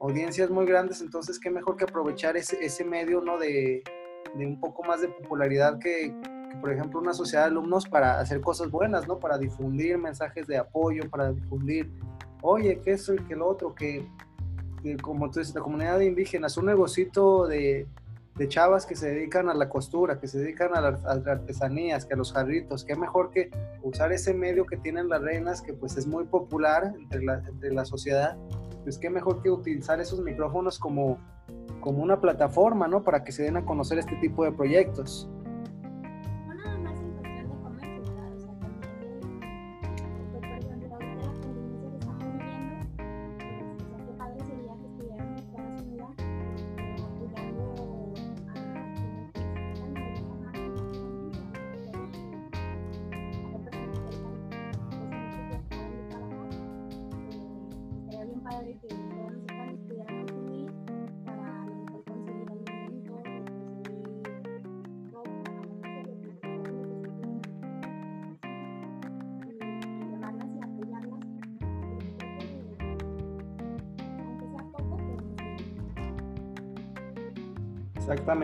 audiencias 0.01 0.51
muy 0.51 0.67
grandes, 0.67 1.01
entonces 1.01 1.39
qué 1.39 1.51
mejor 1.51 1.77
que 1.77 1.85
aprovechar 1.85 2.37
ese, 2.37 2.57
ese 2.65 2.85
medio, 2.85 3.21
¿no? 3.21 3.39
De, 3.39 3.83
de 4.35 4.47
un 4.47 4.61
poco 4.61 4.83
más 4.83 5.01
de 5.01 5.09
popularidad 5.09 5.79
que, 5.79 6.15
por 6.61 6.73
ejemplo, 6.73 7.01
una 7.01 7.13
sociedad 7.13 7.45
de 7.45 7.51
alumnos 7.51 7.87
para 7.87 8.19
hacer 8.21 8.41
cosas 8.41 8.71
buenas, 8.71 9.07
¿no? 9.07 9.19
Para 9.19 9.39
difundir 9.39 9.99
mensajes 9.99 10.47
de 10.47 10.59
apoyo, 10.59 11.09
para 11.11 11.33
difundir 11.33 11.91
oye, 12.43 12.81
que 12.81 12.93
eso 12.93 13.15
y 13.15 13.19
que 13.19 13.35
lo 13.35 13.49
otro, 13.49 13.75
que, 13.75 14.07
como 15.01 15.31
tú 15.31 15.39
dices, 15.39 15.55
la 15.55 15.63
comunidad 15.63 15.99
de 15.99 16.07
indígenas, 16.07 16.57
un 16.57 16.67
negocito 16.67 17.47
de, 17.47 17.87
de, 18.37 18.49
chavas 18.49 18.85
que 18.85 18.97
se 18.97 19.09
dedican 19.09 19.49
a 19.49 19.55
la 19.55 19.69
costura, 19.69 20.21
que 20.21 20.27
se 20.27 20.39
dedican 20.39 20.75
a, 20.75 20.81
las 20.81 21.05
artesanías, 21.05 22.05
que 22.05 22.15
a 22.15 22.17
los 22.17 22.33
jarritos, 22.33 22.85
qué 22.85 22.97
mejor 22.97 23.31
que 23.31 23.51
usar 23.83 24.13
ese 24.13 24.35
medio 24.35 24.67
que 24.67 24.77
tienen 24.77 25.09
las 25.09 25.23
reinas, 25.23 25.63
que 25.63 25.73
pues 25.73 25.97
es 25.97 26.07
muy 26.07 26.25
popular 26.25 26.93
entre 26.99 27.25
la, 27.25 27.43
entre 27.49 27.73
la 27.73 27.85
sociedad, 27.85 28.37
pues 28.83 28.99
qué 28.99 29.09
mejor 29.09 29.41
que 29.43 29.51
utilizar 29.51 30.01
esos 30.01 30.21
micrófonos 30.21 30.79
como, 30.79 31.19
como 31.81 32.03
una 32.03 32.21
plataforma, 32.21 32.89
¿no? 32.89 33.05
Para 33.05 33.23
que 33.23 33.31
se 33.31 33.45
den 33.45 33.57
a 33.57 33.65
conocer 33.65 33.99
este 33.99 34.17
tipo 34.17 34.45
de 34.45 34.53
proyectos. 34.53 35.29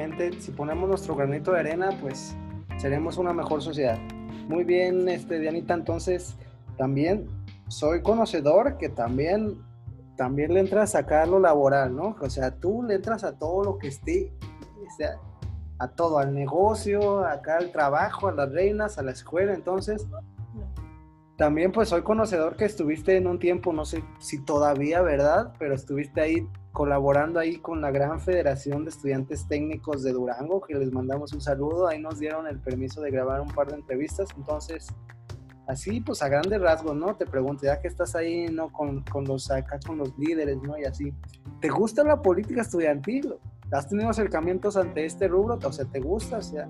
Exactamente, 0.08 0.40
si 0.40 0.52
ponemos 0.52 0.88
nuestro 0.88 1.14
granito 1.14 1.52
de 1.52 1.60
arena, 1.60 1.90
pues 2.00 2.34
seremos 2.78 3.18
una 3.18 3.32
mejor 3.32 3.62
sociedad. 3.62 3.98
Muy 4.48 4.64
bien, 4.64 5.08
este, 5.08 5.38
Dianita, 5.38 5.74
entonces 5.74 6.36
también 6.76 7.28
soy 7.68 8.02
conocedor 8.02 8.78
que 8.78 8.88
también, 8.88 9.62
también 10.16 10.54
le 10.54 10.60
entras 10.60 10.94
a 10.94 11.26
lo 11.26 11.38
laboral, 11.38 11.94
¿no? 11.94 12.16
O 12.20 12.30
sea, 12.30 12.54
tú 12.54 12.82
le 12.82 12.94
entras 12.94 13.24
a 13.24 13.38
todo 13.38 13.64
lo 13.64 13.78
que 13.78 13.88
esté, 13.88 14.32
o 14.86 14.96
sea, 14.96 15.18
a 15.78 15.88
todo, 15.88 16.18
al 16.18 16.34
negocio, 16.34 17.24
acá 17.24 17.58
al 17.58 17.70
trabajo, 17.70 18.28
a 18.28 18.32
las 18.32 18.50
reinas, 18.50 18.98
a 18.98 19.02
la 19.02 19.10
escuela, 19.10 19.52
entonces 19.52 20.06
también 21.36 21.70
pues 21.70 21.90
soy 21.90 22.02
conocedor 22.02 22.56
que 22.56 22.64
estuviste 22.64 23.16
en 23.16 23.26
un 23.26 23.38
tiempo, 23.38 23.72
no 23.72 23.84
sé 23.84 24.02
si 24.18 24.42
todavía, 24.44 25.02
¿verdad? 25.02 25.52
Pero 25.58 25.74
estuviste 25.74 26.20
ahí 26.20 26.48
colaborando 26.78 27.40
ahí 27.40 27.56
con 27.56 27.80
la 27.80 27.90
gran 27.90 28.20
Federación 28.20 28.84
de 28.84 28.90
Estudiantes 28.90 29.48
Técnicos 29.48 30.04
de 30.04 30.12
Durango, 30.12 30.60
que 30.60 30.74
les 30.74 30.92
mandamos 30.92 31.32
un 31.32 31.40
saludo, 31.40 31.88
ahí 31.88 32.00
nos 32.00 32.20
dieron 32.20 32.46
el 32.46 32.60
permiso 32.60 33.00
de 33.00 33.10
grabar 33.10 33.40
un 33.40 33.48
par 33.48 33.66
de 33.66 33.74
entrevistas, 33.74 34.28
entonces 34.36 34.86
así 35.66 36.00
pues 36.00 36.22
a 36.22 36.28
grandes 36.28 36.60
rasgos, 36.60 36.94
¿no? 36.94 37.16
Te 37.16 37.26
pregunto, 37.26 37.64
ya 37.64 37.80
que 37.80 37.88
estás 37.88 38.14
ahí, 38.14 38.46
¿no? 38.46 38.70
Con, 38.70 39.02
los 39.26 39.50
acá, 39.50 39.80
con 39.84 39.98
los 39.98 40.16
líderes, 40.16 40.62
¿no? 40.62 40.78
Y 40.78 40.84
así, 40.84 41.12
¿te 41.60 41.68
gusta 41.68 42.04
la 42.04 42.22
política 42.22 42.60
estudiantil? 42.60 43.34
¿Has 43.72 43.88
tenido 43.88 44.08
acercamientos 44.08 44.76
ante 44.76 45.04
este 45.04 45.26
rubro? 45.26 45.58
O 45.60 45.72
sea, 45.72 45.84
¿te 45.84 45.98
gusta? 45.98 46.38
O 46.38 46.42
sea, 46.42 46.68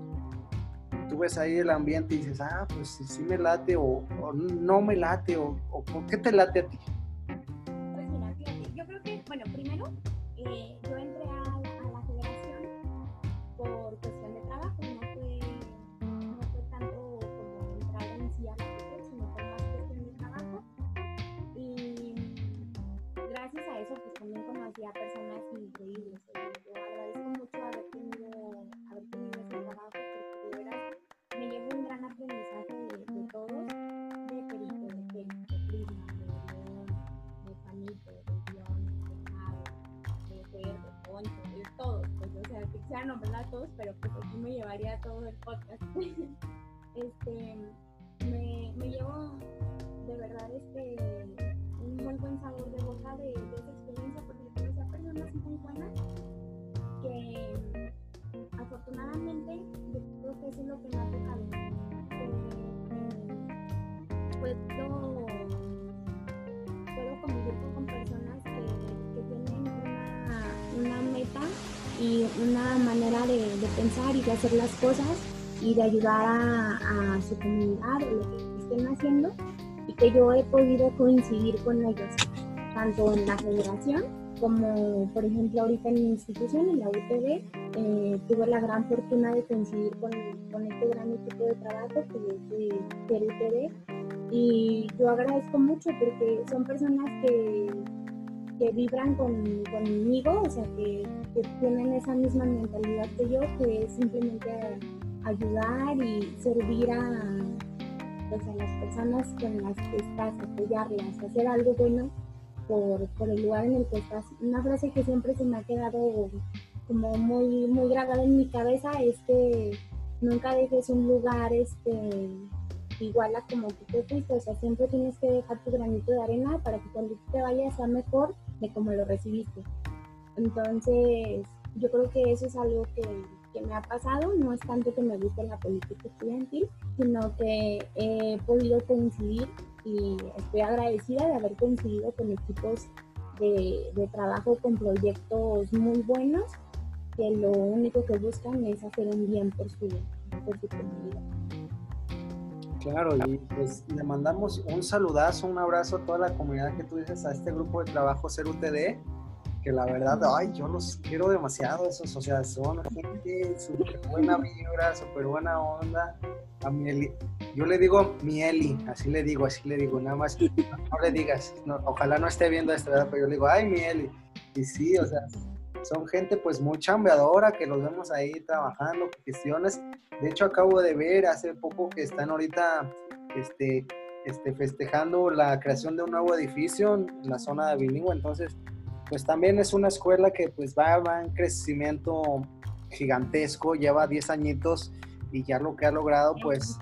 tú 1.07 1.19
ves 1.19 1.37
ahí 1.37 1.57
el 1.57 1.69
ambiente 1.69 2.15
y 2.15 2.17
dices, 2.17 2.41
ah, 2.41 2.65
pues 2.67 2.99
sí, 3.07 3.21
me 3.21 3.37
late 3.37 3.75
o, 3.77 4.03
no 4.33 4.81
me 4.81 4.95
late 4.95 5.37
o, 5.37 5.55
o, 5.69 5.83
¿por 5.83 6.07
qué 6.07 6.17
te 6.17 6.31
late 6.31 6.61
a 6.61 6.67
ti? 6.67 6.79
Y 71.99 72.25
una 72.41 72.77
manera 72.77 73.25
de, 73.25 73.37
de, 73.37 73.67
pensar 73.75 74.15
y 74.15 74.21
de 74.21 74.31
hacer 74.31 74.53
las 74.53 74.71
cosas 74.75 75.07
y 75.61 75.73
de 75.73 75.83
ayudar 75.83 76.25
a, 76.25 77.15
a 77.15 77.21
su 77.21 77.37
comunidad 77.37 78.01
o 78.03 78.15
lo 78.15 78.21
que 78.31 78.63
estén 78.63 78.87
haciendo 78.87 79.31
y 79.87 79.93
que 79.93 80.11
yo 80.11 80.31
he 80.33 80.43
podido 80.45 80.89
coincidir 80.97 81.55
con 81.63 81.83
ellos, 81.83 82.15
tanto 82.73 83.13
en 83.13 83.25
la 83.25 83.37
federación 83.37 84.29
como 84.39 85.09
por 85.13 85.25
ejemplo 85.25 85.61
ahorita 85.61 85.89
en 85.89 85.95
mi 85.95 86.09
institución, 86.11 86.69
en 86.69 86.79
la 86.79 86.89
UTD, 86.89 87.43
eh, 87.75 88.21
tuve 88.27 88.47
la 88.47 88.59
gran 88.59 88.87
fortuna 88.87 89.33
de 89.33 89.43
coincidir 89.43 89.95
con, 89.97 90.11
con, 90.51 90.71
este 90.71 90.87
gran 90.87 91.11
equipo 91.13 91.43
de 91.43 91.55
trabajo 91.55 91.93
que 91.93 92.35
es 92.35 92.49
de, 92.49 92.79
de 93.07 93.25
UTD 93.27 94.31
y 94.31 94.87
yo 94.97 95.09
agradezco 95.09 95.57
mucho 95.57 95.89
porque 95.99 96.41
son 96.49 96.63
personas 96.63 97.05
que, 97.25 97.67
que 98.59 98.71
vibran 98.73 99.15
con, 99.15 99.63
conmigo, 99.71 100.41
o 100.45 100.49
sea, 100.49 100.63
que, 100.75 101.03
tienen 101.61 101.93
esa 101.93 102.13
misma 102.13 102.43
mentalidad 102.43 103.05
que 103.17 103.29
yo, 103.29 103.39
que 103.57 103.83
es 103.83 103.93
simplemente 103.93 104.49
ayudar 105.23 105.95
y 105.95 106.35
servir 106.37 106.91
a, 106.91 107.21
pues, 108.29 108.45
a 108.45 108.55
las 108.55 108.83
personas 108.83 109.27
con 109.39 109.63
las 109.63 109.75
que 109.75 109.95
estás, 109.95 110.33
apoyarlas, 110.41 111.19
hacer 111.23 111.47
algo 111.47 111.73
bueno 111.75 112.09
por, 112.67 113.07
por, 113.17 113.29
el 113.29 113.43
lugar 113.43 113.65
en 113.65 113.75
el 113.75 113.85
que 113.87 113.99
estás. 113.99 114.25
Una 114.41 114.61
frase 114.61 114.91
que 114.91 115.03
siempre 115.03 115.33
se 115.35 115.45
me 115.45 115.57
ha 115.57 115.63
quedado 115.63 116.29
como 116.87 117.15
muy, 117.17 117.67
muy 117.67 117.89
grabada 117.89 118.23
en 118.23 118.35
mi 118.35 118.49
cabeza 118.49 118.91
es 119.01 119.17
que 119.21 119.71
nunca 120.19 120.55
dejes 120.55 120.89
un 120.89 121.07
lugar 121.07 121.53
este, 121.53 122.29
igual 122.99 123.35
a 123.35 123.41
como 123.47 123.67
tú 123.69 123.85
te 123.91 124.03
fuiste, 124.03 124.33
o 124.33 124.39
sea, 124.39 124.55
siempre 124.55 124.87
tienes 124.87 125.17
que 125.19 125.31
dejar 125.31 125.63
tu 125.63 125.71
granito 125.71 126.11
de 126.11 126.21
arena 126.21 126.57
para 126.63 126.79
que 126.79 126.91
cuando 126.91 127.15
te 127.31 127.41
vayas 127.41 127.75
sea 127.75 127.87
mejor 127.87 128.35
de 128.59 128.71
como 128.73 128.91
lo 128.91 129.05
recibiste. 129.05 129.63
Entonces, 130.37 131.45
yo 131.75 131.91
creo 131.91 132.09
que 132.09 132.31
eso 132.31 132.45
es 132.45 132.55
algo 132.55 132.83
que, 132.95 133.01
que 133.53 133.61
me 133.61 133.73
ha 133.73 133.81
pasado, 133.81 134.33
no 134.35 134.53
es 134.53 134.59
tanto 134.61 134.93
que 134.93 135.01
me 135.01 135.17
guste 135.17 135.43
la 135.43 135.57
política 135.57 136.07
estudiantil, 136.07 136.67
sino 136.97 137.35
que 137.37 137.79
he 137.95 138.37
podido 138.45 138.79
coincidir 138.85 139.47
y 139.85 140.17
estoy 140.37 140.61
agradecida 140.61 141.25
de 141.27 141.33
haber 141.33 141.55
coincidido 141.55 142.11
con 142.13 142.31
equipos 142.31 142.87
de, 143.39 143.91
de, 143.95 144.07
trabajo 144.07 144.57
con 144.57 144.75
proyectos 144.75 145.71
muy 145.71 146.01
buenos 146.01 146.51
que 147.15 147.31
lo 147.31 147.51
único 147.51 148.05
que 148.05 148.17
buscan 148.17 148.65
es 148.65 148.83
hacer 148.83 149.07
un 149.07 149.29
bien 149.29 149.49
por 149.51 149.69
su, 149.69 149.87
por 150.45 150.59
su 150.59 150.67
comunidad. 150.67 151.21
Claro, 152.81 153.15
y 153.27 153.37
pues 153.55 153.83
le 153.87 154.03
mandamos 154.03 154.63
un 154.67 154.81
saludazo, 154.83 155.47
un 155.47 155.57
abrazo 155.57 155.97
a 155.97 156.05
toda 156.05 156.29
la 156.29 156.33
comunidad 156.33 156.75
que 156.77 156.83
tú 156.83 156.97
dices, 156.97 157.25
a 157.25 157.31
este 157.31 157.51
grupo 157.51 157.83
de 157.83 157.91
trabajo 157.91 158.29
Ser 158.29 158.47
UTD, 158.47 158.97
que 159.61 159.71
la 159.71 159.85
verdad, 159.85 160.19
ay, 160.37 160.51
yo 160.53 160.67
los 160.67 160.97
quiero 160.97 161.29
demasiado 161.29 161.87
esos, 161.89 162.15
o 162.15 162.21
sea, 162.21 162.43
son 162.43 162.81
gente 162.83 163.59
súper 163.59 163.99
buena 164.09 164.37
vibra, 164.37 164.95
súper 164.95 165.25
buena 165.25 165.59
onda. 165.59 166.15
A 166.63 166.69
mi 166.69 167.09
yo 167.55 167.65
le 167.65 167.77
digo 167.77 168.15
mi 168.21 168.43
Eli, 168.43 168.77
así 168.87 169.09
le 169.09 169.23
digo, 169.23 169.45
así 169.45 169.67
le 169.67 169.77
digo, 169.77 169.99
nada 169.99 170.15
más, 170.15 170.37
no, 170.39 170.99
le 171.01 171.11
digas, 171.11 171.53
ojalá 171.85 172.17
no 172.17 172.27
esté 172.27 172.49
viendo 172.49 172.73
esto, 172.73 172.91
¿verdad? 172.91 173.07
pero 173.09 173.23
yo 173.23 173.27
le 173.27 173.35
digo, 173.35 173.47
ay, 173.47 173.65
mi 173.65 173.79
Eli. 173.79 174.09
Y 174.55 174.63
sí, 174.63 174.97
o 174.97 175.05
sea, 175.05 175.21
son 175.83 176.07
gente 176.07 176.37
pues 176.37 176.59
muy 176.59 176.77
chambeadora 176.77 177.51
que 177.51 177.65
los 177.65 177.81
vemos 177.81 178.11
ahí 178.11 178.31
trabajando, 178.41 179.09
cuestiones. 179.23 179.81
De 180.21 180.29
hecho, 180.29 180.45
acabo 180.45 180.81
de 180.81 180.93
ver 180.93 181.25
hace 181.25 181.53
poco 181.53 181.89
que 181.89 182.03
están 182.03 182.29
ahorita 182.29 182.89
este, 183.35 183.85
este, 184.25 184.53
festejando 184.53 185.29
la 185.29 185.59
creación 185.59 185.95
de 185.95 186.03
un 186.03 186.11
nuevo 186.11 186.35
edificio 186.35 186.95
en 186.95 187.07
la 187.23 187.39
zona 187.39 187.69
de 187.69 187.77
bilingüe. 187.77 188.13
Entonces, 188.13 188.57
pues 189.09 189.25
también 189.25 189.59
es 189.59 189.73
una 189.73 189.87
escuela 189.87 190.31
que 190.31 190.49
pues 190.49 190.75
va, 190.75 190.97
va 190.99 191.21
en 191.21 191.33
crecimiento 191.33 192.41
gigantesco, 192.91 193.75
lleva 193.75 194.07
10 194.07 194.29
añitos 194.29 194.91
y 195.31 195.43
ya 195.43 195.59
lo 195.59 195.75
que 195.75 195.85
ha 195.85 195.91
logrado 195.91 196.35
pues... 196.41 196.77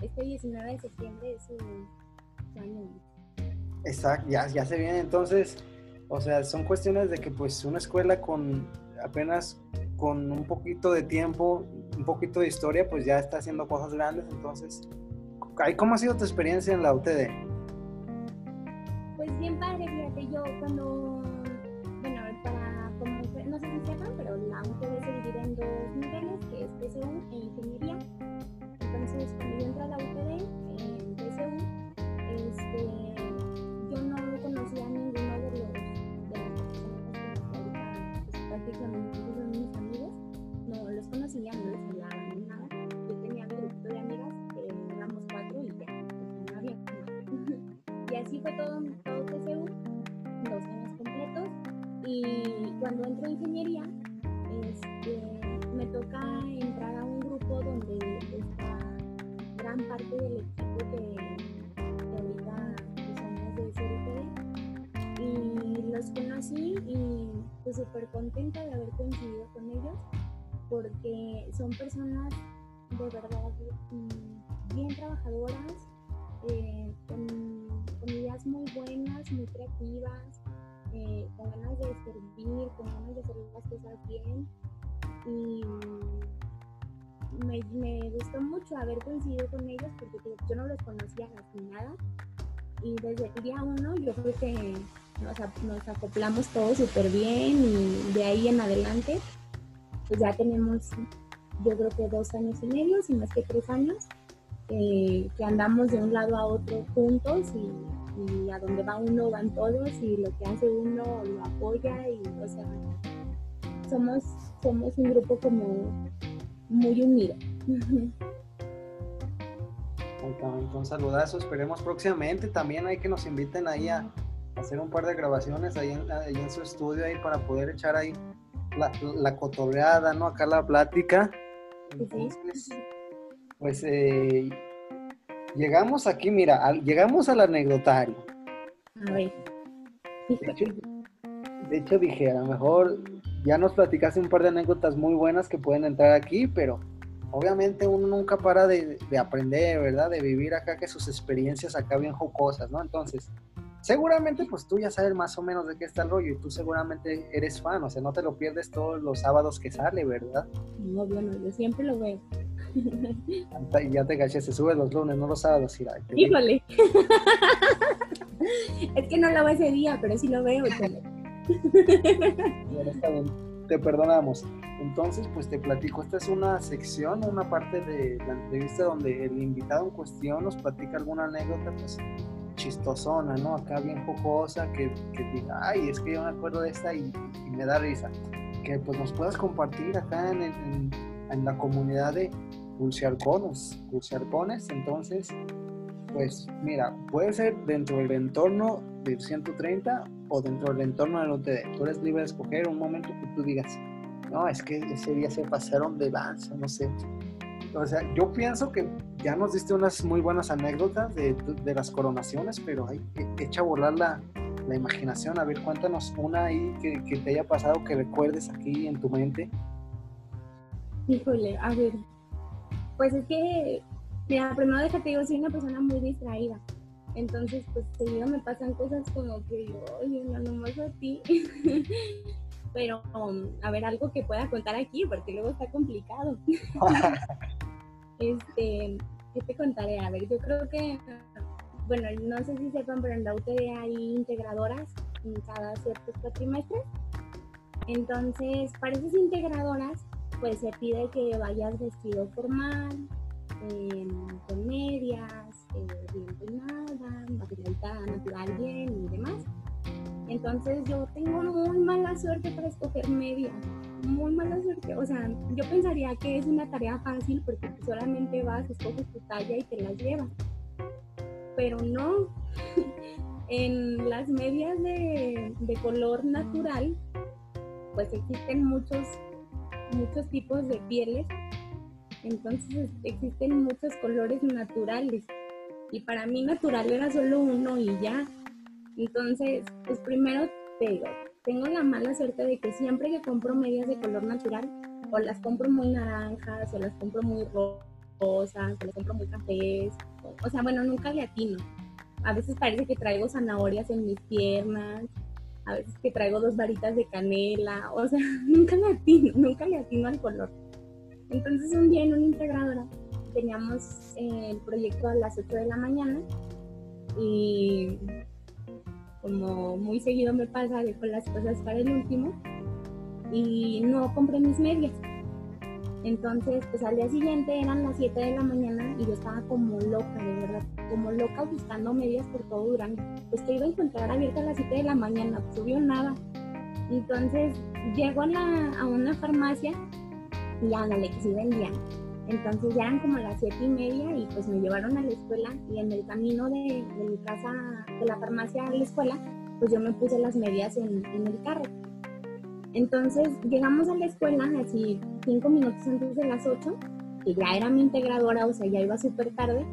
Este 0.00 0.22
19 0.22 0.72
de 0.72 0.78
septiembre 0.78 1.34
es 1.34 1.42
su, 1.42 1.56
año. 2.60 2.88
Exacto, 3.84 4.28
ya, 4.28 4.46
ya 4.46 4.64
se 4.64 4.78
viene 4.78 5.00
entonces, 5.00 5.56
o 6.08 6.20
sea, 6.20 6.42
son 6.44 6.64
cuestiones 6.64 7.10
de 7.10 7.18
que 7.18 7.30
pues 7.30 7.64
una 7.64 7.78
escuela 7.78 8.20
con 8.20 8.66
apenas 9.02 9.60
con 9.96 10.30
un 10.30 10.44
poquito 10.44 10.92
de 10.92 11.02
tiempo, 11.02 11.66
un 11.96 12.04
poquito 12.04 12.40
de 12.40 12.48
historia, 12.48 12.88
pues 12.88 13.04
ya 13.04 13.18
está 13.18 13.38
haciendo 13.38 13.66
cosas 13.68 13.92
grandes, 13.92 14.26
entonces, 14.30 14.88
¿cómo 15.76 15.94
ha 15.94 15.98
sido 15.98 16.16
tu 16.16 16.24
experiencia 16.24 16.74
en 16.74 16.82
la 16.82 16.94
UTD? 16.94 17.28
Pues 19.16 19.38
bien 19.38 19.58
padre, 19.58 19.86
fíjate, 19.88 20.28
yo 20.32 20.42
cuando 20.60 21.18
no 23.48 23.58
sé 23.58 23.66
si 23.66 23.86
sepan, 23.86 24.12
pero 24.16 24.36
la 24.36 24.60
UTD 24.60 25.00
se 25.04 25.12
divide 25.12 25.40
en 25.42 25.56
dos 25.56 25.96
niveles, 25.96 26.44
que 26.46 26.64
es 26.64 26.70
PSU 26.92 27.22
e 27.32 27.36
ingeniería. 27.36 27.98
Entonces, 28.80 29.32
cuando 29.36 29.58
yo 29.58 29.66
entré 29.66 29.82
a 29.82 29.88
la 29.88 29.96
UTD, 29.96 30.27
contenta 68.38 68.64
de 68.64 68.72
haber 68.72 68.90
coincidido 68.90 69.48
con 69.52 69.68
ellos 69.68 69.98
porque 70.68 71.50
son 71.56 71.70
personas 71.70 72.32
nos, 95.38 95.88
acoplamos 95.88 96.46
todos 96.48 96.78
súper 96.78 97.08
bien 97.10 97.64
y 97.64 98.12
de 98.12 98.24
ahí 98.24 98.48
en 98.48 98.60
adelante 98.60 99.18
pues 100.08 100.20
ya 100.20 100.34
tenemos 100.34 100.90
yo 101.64 101.76
creo 101.76 101.88
que 101.90 102.08
dos 102.08 102.32
años 102.34 102.58
y 102.62 102.66
medio, 102.66 103.02
si 103.02 103.14
más 103.14 103.30
que 103.30 103.42
tres 103.42 103.68
años, 103.68 104.06
eh, 104.68 105.28
que 105.36 105.44
andamos 105.44 105.88
de 105.88 105.98
un 105.98 106.12
lado 106.12 106.36
a 106.36 106.46
otro 106.46 106.84
juntos 106.94 107.52
y, 107.54 108.50
a 108.50 108.58
donde 108.58 108.82
va 108.82 108.96
uno 108.96 109.30
van 109.30 109.48
todos 109.54 109.90
y 110.02 110.16
lo 110.16 110.36
que 110.36 110.44
hace 110.44 110.68
uno 110.68 111.22
lo 111.24 111.44
apoya 111.44 112.08
y 112.08 112.20
o 112.42 112.48
sea, 112.48 112.64
somos, 113.88 114.24
somos 114.60 114.98
un 114.98 115.10
grupo 115.10 115.38
como 115.38 116.10
muy 116.68 117.00
unido. 117.00 117.36
Un 120.74 120.84
saludazo, 120.84 121.38
esperemos 121.38 121.80
próximamente 121.80 122.48
también 122.48 122.88
hay 122.88 122.98
que 122.98 123.08
nos 123.08 123.24
inviten 123.24 123.68
ahí 123.68 123.88
a 123.88 124.10
hacer 124.58 124.80
un 124.80 124.90
par 124.90 125.06
de 125.06 125.14
grabaciones 125.14 125.76
ahí 125.76 125.92
en, 125.92 126.10
ahí 126.10 126.34
en 126.34 126.50
su 126.50 126.62
estudio 126.62 127.04
ahí 127.04 127.16
para 127.22 127.38
poder 127.46 127.70
echar 127.70 127.96
ahí 127.96 128.12
la, 128.76 128.92
la 129.16 129.36
cotorreada, 129.36 130.12
¿no? 130.14 130.26
Acá 130.26 130.46
la 130.46 130.66
plática. 130.66 131.30
Entonces, 131.90 132.68
pues 133.58 133.82
eh, 133.84 134.48
llegamos 135.56 136.06
aquí, 136.06 136.30
mira, 136.30 136.72
llegamos 136.72 137.28
al 137.28 137.40
anecdotario. 137.40 138.16
De 141.70 141.78
hecho, 141.78 141.98
dije, 141.98 142.30
a 142.30 142.34
lo 142.34 142.46
mejor 142.46 142.98
ya 143.44 143.58
nos 143.58 143.72
platicaste 143.72 144.20
un 144.20 144.28
par 144.28 144.42
de 144.42 144.48
anécdotas 144.48 144.96
muy 144.96 145.14
buenas 145.14 145.48
que 145.48 145.58
pueden 145.58 145.84
entrar 145.84 146.12
aquí, 146.12 146.46
pero 146.46 146.80
obviamente 147.30 147.86
uno 147.86 148.06
nunca 148.06 148.36
para 148.36 148.66
de, 148.66 148.98
de 149.10 149.18
aprender, 149.18 149.80
¿verdad? 149.80 150.10
De 150.10 150.20
vivir 150.20 150.54
acá, 150.54 150.76
que 150.76 150.88
sus 150.88 151.08
experiencias 151.08 151.76
acá 151.76 151.96
bien 151.98 152.12
jocosas, 152.12 152.70
¿no? 152.70 152.80
Entonces, 152.82 153.30
seguramente 153.88 154.44
pues 154.44 154.66
tú 154.66 154.78
ya 154.78 154.90
sabes 154.90 155.14
más 155.14 155.38
o 155.38 155.42
menos 155.42 155.66
de 155.66 155.78
qué 155.78 155.86
está 155.86 156.02
el 156.02 156.10
rollo 156.10 156.34
y 156.34 156.36
tú 156.36 156.50
seguramente 156.50 157.26
eres 157.32 157.62
fan, 157.62 157.82
o 157.82 157.88
sea, 157.88 158.02
no 158.02 158.12
te 158.12 158.20
lo 158.20 158.36
pierdes 158.36 158.70
todos 158.70 159.00
los 159.00 159.20
sábados 159.20 159.58
que 159.58 159.70
sale, 159.70 160.04
¿verdad? 160.04 160.46
No, 160.78 161.06
bueno, 161.06 161.32
yo 161.42 161.50
siempre 161.52 161.86
lo 161.86 161.98
veo. 161.98 162.20
Y 162.74 163.90
ya 163.90 164.04
te 164.04 164.18
caché, 164.18 164.42
se 164.42 164.52
sube 164.52 164.74
los 164.74 164.92
lunes, 164.92 165.16
no 165.16 165.26
los 165.26 165.40
sábados. 165.40 165.80
Híjole. 166.14 166.62
es 168.94 169.08
que 169.08 169.16
no 169.16 169.30
lo 169.30 169.42
veo 169.46 169.54
ese 169.54 169.70
día, 169.70 169.98
pero 170.02 170.18
sí 170.18 170.28
lo 170.28 170.42
veo. 170.42 170.64
te 173.68 173.78
perdonamos. 173.78 174.44
Entonces, 174.82 175.26
pues 175.32 175.48
te 175.48 175.58
platico, 175.58 176.02
esta 176.02 176.18
es 176.18 176.28
una 176.28 176.60
sección, 176.60 177.24
una 177.24 177.48
parte 177.48 177.80
de 177.80 178.18
la 178.18 178.34
entrevista 178.34 178.84
donde 178.84 179.24
el 179.24 179.42
invitado 179.42 179.84
en 179.84 179.90
cuestión 179.92 180.44
nos 180.44 180.56
platica 180.56 180.98
alguna 180.98 181.24
anécdota, 181.24 181.72
pues 181.78 181.96
chistosona, 182.58 183.36
¿no? 183.36 183.54
Acá 183.54 183.80
bien 183.80 184.04
jocosa, 184.04 184.70
que, 184.72 184.92
que 185.14 185.24
diga, 185.32 185.58
ay, 185.62 185.88
es 185.88 186.00
que 186.00 186.12
yo 186.12 186.22
me 186.22 186.30
acuerdo 186.30 186.60
de 186.60 186.70
esta 186.70 186.92
y, 186.92 187.10
me 187.50 187.64
da 187.64 187.78
risa. 187.78 188.10
Que 188.62 188.78
pues 188.78 188.98
nos 188.98 189.12
puedas 189.12 189.36
compartir 189.36 189.96
acá 189.96 190.30
en, 190.30 190.90
en, 191.30 191.44
la 191.44 191.56
comunidad 191.56 192.12
de 192.12 192.30
Pulsearcones, 192.76 193.82
Pulsearcones. 193.90 194.68
Entonces, 194.68 195.28
pues 196.12 196.46
mira, 196.62 196.94
puede 197.10 197.32
ser 197.32 197.56
dentro 197.66 197.96
del 197.96 198.12
entorno 198.12 198.82
del 199.04 199.20
130 199.20 200.04
o 200.28 200.42
dentro 200.42 200.74
del 200.74 200.82
entorno 200.82 201.20
del 201.20 201.30
UTD. 201.32 201.76
Tú 201.76 201.84
eres 201.84 202.02
libre 202.02 202.20
de 202.20 202.26
escoger 202.26 202.68
un 202.68 202.78
momento 202.78 203.08
que 203.08 203.26
tú 203.34 203.42
digas, 203.42 203.78
no, 204.30 204.46
es 204.46 204.62
que 204.62 204.78
ese 204.78 205.14
día 205.14 205.30
se 205.30 205.42
pasaron 205.44 205.98
de 205.98 206.10
lanza, 206.10 206.54
no 206.54 206.68
sé. 206.68 206.90
O 207.74 207.86
sea, 207.86 208.00
yo 208.14 208.32
pienso 208.32 208.72
que 208.72 208.88
ya 209.22 209.36
nos 209.36 209.52
diste 209.52 209.74
unas 209.74 210.04
muy 210.04 210.20
buenas 210.20 210.50
anécdotas 210.50 211.14
de, 211.14 211.36
las 211.74 211.90
coronaciones, 211.90 212.60
pero 212.60 212.88
hay 212.88 213.00
que 213.36 213.44
echa 213.44 213.60
a 213.60 213.64
volar 213.64 213.98
la, 213.98 214.20
imaginación. 214.74 215.38
A 215.38 215.44
ver, 215.44 215.62
cuéntanos 215.62 216.12
una 216.16 216.46
ahí 216.46 216.74
que, 216.80 217.00
te 217.00 217.30
haya 217.30 217.44
pasado, 217.44 217.82
que 217.84 217.94
recuerdes 217.94 218.50
aquí 218.50 218.86
en 218.86 219.00
tu 219.00 219.08
mente. 219.08 219.50
Híjole, 221.06 221.56
a 221.58 221.74
ver. 221.74 221.92
Pues 222.96 223.14
es 223.14 223.24
que, 223.26 223.82
mira, 224.28 224.54
primero 224.54 224.78
déjate 224.78 225.08
digo, 225.08 225.24
soy 225.24 225.38
una 225.38 225.50
persona 225.50 225.80
muy 225.80 226.00
distraída. 226.00 226.60
Entonces, 227.14 227.64
pues 227.72 227.86
seguido 227.96 228.26
me 228.26 228.38
pasan 228.40 228.74
cosas 228.74 229.08
como 229.14 229.42
que, 229.46 229.74
oye, 230.02 230.24
no 230.24 230.38
nomás 230.38 230.78
a 230.78 230.90
ti. 231.00 231.22
Pero, 232.72 233.02
um, 233.14 233.46
a 233.62 233.70
ver, 233.70 233.84
algo 233.84 234.12
que 234.12 234.22
pueda 234.22 234.48
contar 234.50 234.74
aquí, 234.74 235.04
porque 235.06 235.32
luego 235.32 235.50
está 235.50 235.70
complicado. 235.70 236.36
Este, 238.20 238.98
¿qué 239.32 239.40
te 239.46 239.54
contaré? 239.54 240.00
A 240.00 240.10
ver, 240.10 240.28
yo 240.28 240.38
creo 240.38 240.68
que, 240.68 240.98
bueno, 241.86 242.08
no 242.20 242.36
sé 242.38 242.56
si 242.56 242.68
sepan, 242.72 243.00
pero 243.00 243.14
en 243.14 243.22
la 243.22 243.32
UTD 243.32 243.78
hay 243.80 243.94
integradoras 244.16 244.92
en 245.24 245.40
cada 245.42 245.76
ciertos 245.76 246.14
cuatrimestres. 246.20 246.82
Entonces, 247.86 248.72
para 248.80 248.92
esas 248.98 249.14
integradoras, 249.14 250.04
pues 250.40 250.58
se 250.58 250.70
pide 250.80 251.08
que 251.10 251.36
vayas 251.38 251.78
vestido 251.78 252.28
formal, 252.34 253.08
em, 253.70 254.38
con 254.48 254.66
medias, 254.66 255.66
eh, 255.74 256.06
bien 256.12 256.26
peinada, 256.38 257.26
materialidad 257.30 258.00
natural 258.06 258.52
bien 258.58 259.04
y 259.04 259.08
demás. 259.08 259.44
Entonces 260.28 260.82
yo 260.84 261.06
tengo 261.14 261.42
muy 261.42 261.78
mala 261.78 262.16
suerte 262.16 262.50
para 262.50 262.68
escoger 262.68 263.08
medias 263.08 263.52
muy 264.06 264.34
mala 264.34 264.60
suerte. 264.62 264.96
O 264.96 265.04
sea, 265.04 265.28
yo 265.54 265.64
pensaría 265.68 266.14
que 266.16 266.38
es 266.38 266.46
una 266.46 266.68
tarea 266.70 266.98
fácil 267.00 267.42
porque 267.44 267.70
solamente 267.84 268.42
vas, 268.42 268.68
escoges 268.70 269.06
tu 269.12 269.20
talla 269.20 269.56
y 269.56 269.62
te 269.62 269.82
las 269.82 269.96
llevas. 269.96 270.28
Pero 271.56 271.78
no. 271.78 272.28
en 273.48 274.08
las 274.10 274.28
medias 274.28 274.80
de, 274.82 275.54
de, 275.58 275.74
color 275.76 276.22
natural, 276.22 276.94
pues 277.94 278.12
existen 278.12 278.62
muchos, 278.64 279.06
muchos 279.92 280.28
tipos 280.30 280.66
de 280.68 280.78
pieles. 280.88 281.26
Entonces 282.22 282.90
existen 283.04 283.64
muchos 283.64 283.94
colores 284.02 284.42
naturales. 284.42 285.24
Y 285.90 286.00
para 286.00 286.26
mí 286.26 286.42
natural 286.42 286.90
era 286.90 287.10
solo 287.10 287.40
uno 287.40 287.78
y 287.78 287.98
ya. 288.00 288.26
Entonces, 288.98 289.64
pues 289.86 290.00
primero 290.00 290.48
te 290.80 291.00
tengo 291.44 291.66
la 291.66 291.84
mala 291.84 292.14
suerte 292.14 292.44
de 292.44 292.58
que 292.58 292.72
siempre 292.72 293.10
que 293.10 293.22
compro 293.22 293.54
medias 293.54 293.86
de 293.86 293.98
color 293.98 294.24
natural, 294.24 294.68
o 295.10 295.18
las 295.18 295.40
compro 295.40 295.70
muy 295.70 295.90
naranjas, 295.90 296.74
o 296.74 296.78
las 296.78 296.92
compro 296.94 297.22
muy 297.22 297.44
rosas, 297.44 298.76
o 298.82 298.84
las 298.84 298.94
compro 298.94 299.14
muy 299.14 299.26
cafés, 299.28 299.94
o, 300.44 300.50
sea, 300.50 300.62
bueno, 300.62 300.82
nunca 300.84 301.12
le 301.12 301.22
atino. 301.22 301.58
A 302.24 302.34
veces 302.34 302.56
parece 302.58 302.86
que 302.86 302.96
traigo 302.96 303.28
zanahorias 303.28 303.88
en 303.90 304.04
mis 304.04 304.20
piernas, 304.22 305.04
a 305.64 305.74
veces 305.76 305.94
que 306.02 306.10
traigo 306.10 306.40
dos 306.40 306.56
varitas 306.56 306.96
de 306.96 307.06
canela, 307.06 307.92
o 307.94 308.06
sea, 308.08 308.18
nunca 308.46 308.76
le 308.76 308.94
atino, 308.94 309.32
nunca 309.36 309.66
le 309.66 309.78
atino 309.78 310.08
al 310.08 310.20
color. 310.20 310.50
Entonces 311.30 311.72
un 311.72 311.90
día 311.90 312.02
en 312.02 312.14
una 312.14 312.26
integradora 312.26 312.86
teníamos 313.32 314.14
el 314.16 314.56
proyecto 314.62 315.08
a 315.08 315.14
las 315.14 315.38
8 315.38 315.54
de 315.54 315.66
la 315.66 315.76
mañana 315.76 316.20
y 317.20 317.98
como 319.28 319.76
muy 319.76 320.00
seguido 320.00 320.32
me 320.32 320.46
pasa, 320.46 320.82
dejo 320.82 321.06
las 321.06 321.24
cosas 321.28 321.58
para 321.62 321.78
el 321.78 321.90
último 321.90 322.32
y 323.32 323.82
no 323.84 324.14
compré 324.14 324.40
mis 324.40 324.58
medias. 324.58 324.92
Entonces, 326.04 326.64
pues 326.70 326.82
al 326.82 326.96
día 326.96 327.08
siguiente 327.08 327.60
eran 327.60 327.82
las 327.82 327.96
7 327.96 328.18
de 328.18 328.36
la 328.36 328.42
mañana 328.42 328.96
y 328.98 329.04
yo 329.04 329.12
estaba 329.12 329.42
como 329.42 329.78
loca, 329.80 330.14
de 330.14 330.34
verdad, 330.34 330.62
como 330.88 331.10
loca 331.10 331.42
buscando 331.42 331.92
medias 331.92 332.26
por 332.28 332.42
todo 332.48 332.68
Durango. 332.68 333.02
Pues 333.30 333.42
que 333.42 333.56
iba 333.56 333.66
a 333.66 333.68
encontrar 333.68 334.10
abierta 334.10 334.40
a 334.40 334.44
las 334.44 334.56
7 334.56 334.76
de 334.76 334.82
la 334.84 334.94
mañana, 334.94 335.40
pues 335.40 335.56
subió 335.56 335.80
nada. 335.80 336.14
Entonces, 336.90 337.60
llego 337.94 338.22
a, 338.22 338.86
una 338.86 339.14
farmacia 339.14 339.72
y 340.62 340.72
ándale, 340.72 341.10
que 341.10 341.20
sí 341.20 341.34
vendían. 341.34 341.72
Entonces 342.28 342.74
ya 342.74 342.82
eran 342.82 342.98
como 343.00 343.18
las 343.18 343.40
siete 343.40 343.56
y 343.64 343.68
media 343.68 344.16
y 344.16 344.26
pues 344.26 344.46
me 344.48 344.60
llevaron 344.60 344.96
a 344.98 345.02
la 345.02 345.08
escuela 345.08 345.50
y 345.70 345.78
en 345.78 345.90
el 345.90 346.06
camino 346.06 346.44
de, 346.50 346.84
mi 347.08 347.16
casa, 347.24 347.50
de 348.00 348.06
la 348.06 348.18
farmacia 348.18 348.64
a 348.64 348.70
la 348.70 348.84
escuela, 348.84 349.18
pues 349.58 349.72
yo 349.72 349.80
me 349.80 349.92
puse 349.94 350.18
las 350.18 350.36
medias 350.36 350.76
en, 350.76 351.04
el 351.04 351.42
carro. 351.42 351.62
Entonces 352.74 353.28
llegamos 353.48 353.88
a 353.88 353.94
la 353.94 354.06
escuela 354.06 354.44
así 354.62 355.00
cinco 355.24 355.48
minutos 355.48 355.86
antes 355.86 356.14
de 356.14 356.24
las 356.26 356.46
ocho, 356.46 356.76
que 357.24 357.34
ya 357.34 357.56
era 357.56 357.70
mi 357.70 357.80
integradora, 357.80 358.46
o 358.46 358.52
sea, 358.52 358.66
ya 358.66 358.80
iba 358.80 358.98
súper 358.98 359.34
tarde. 359.34 359.64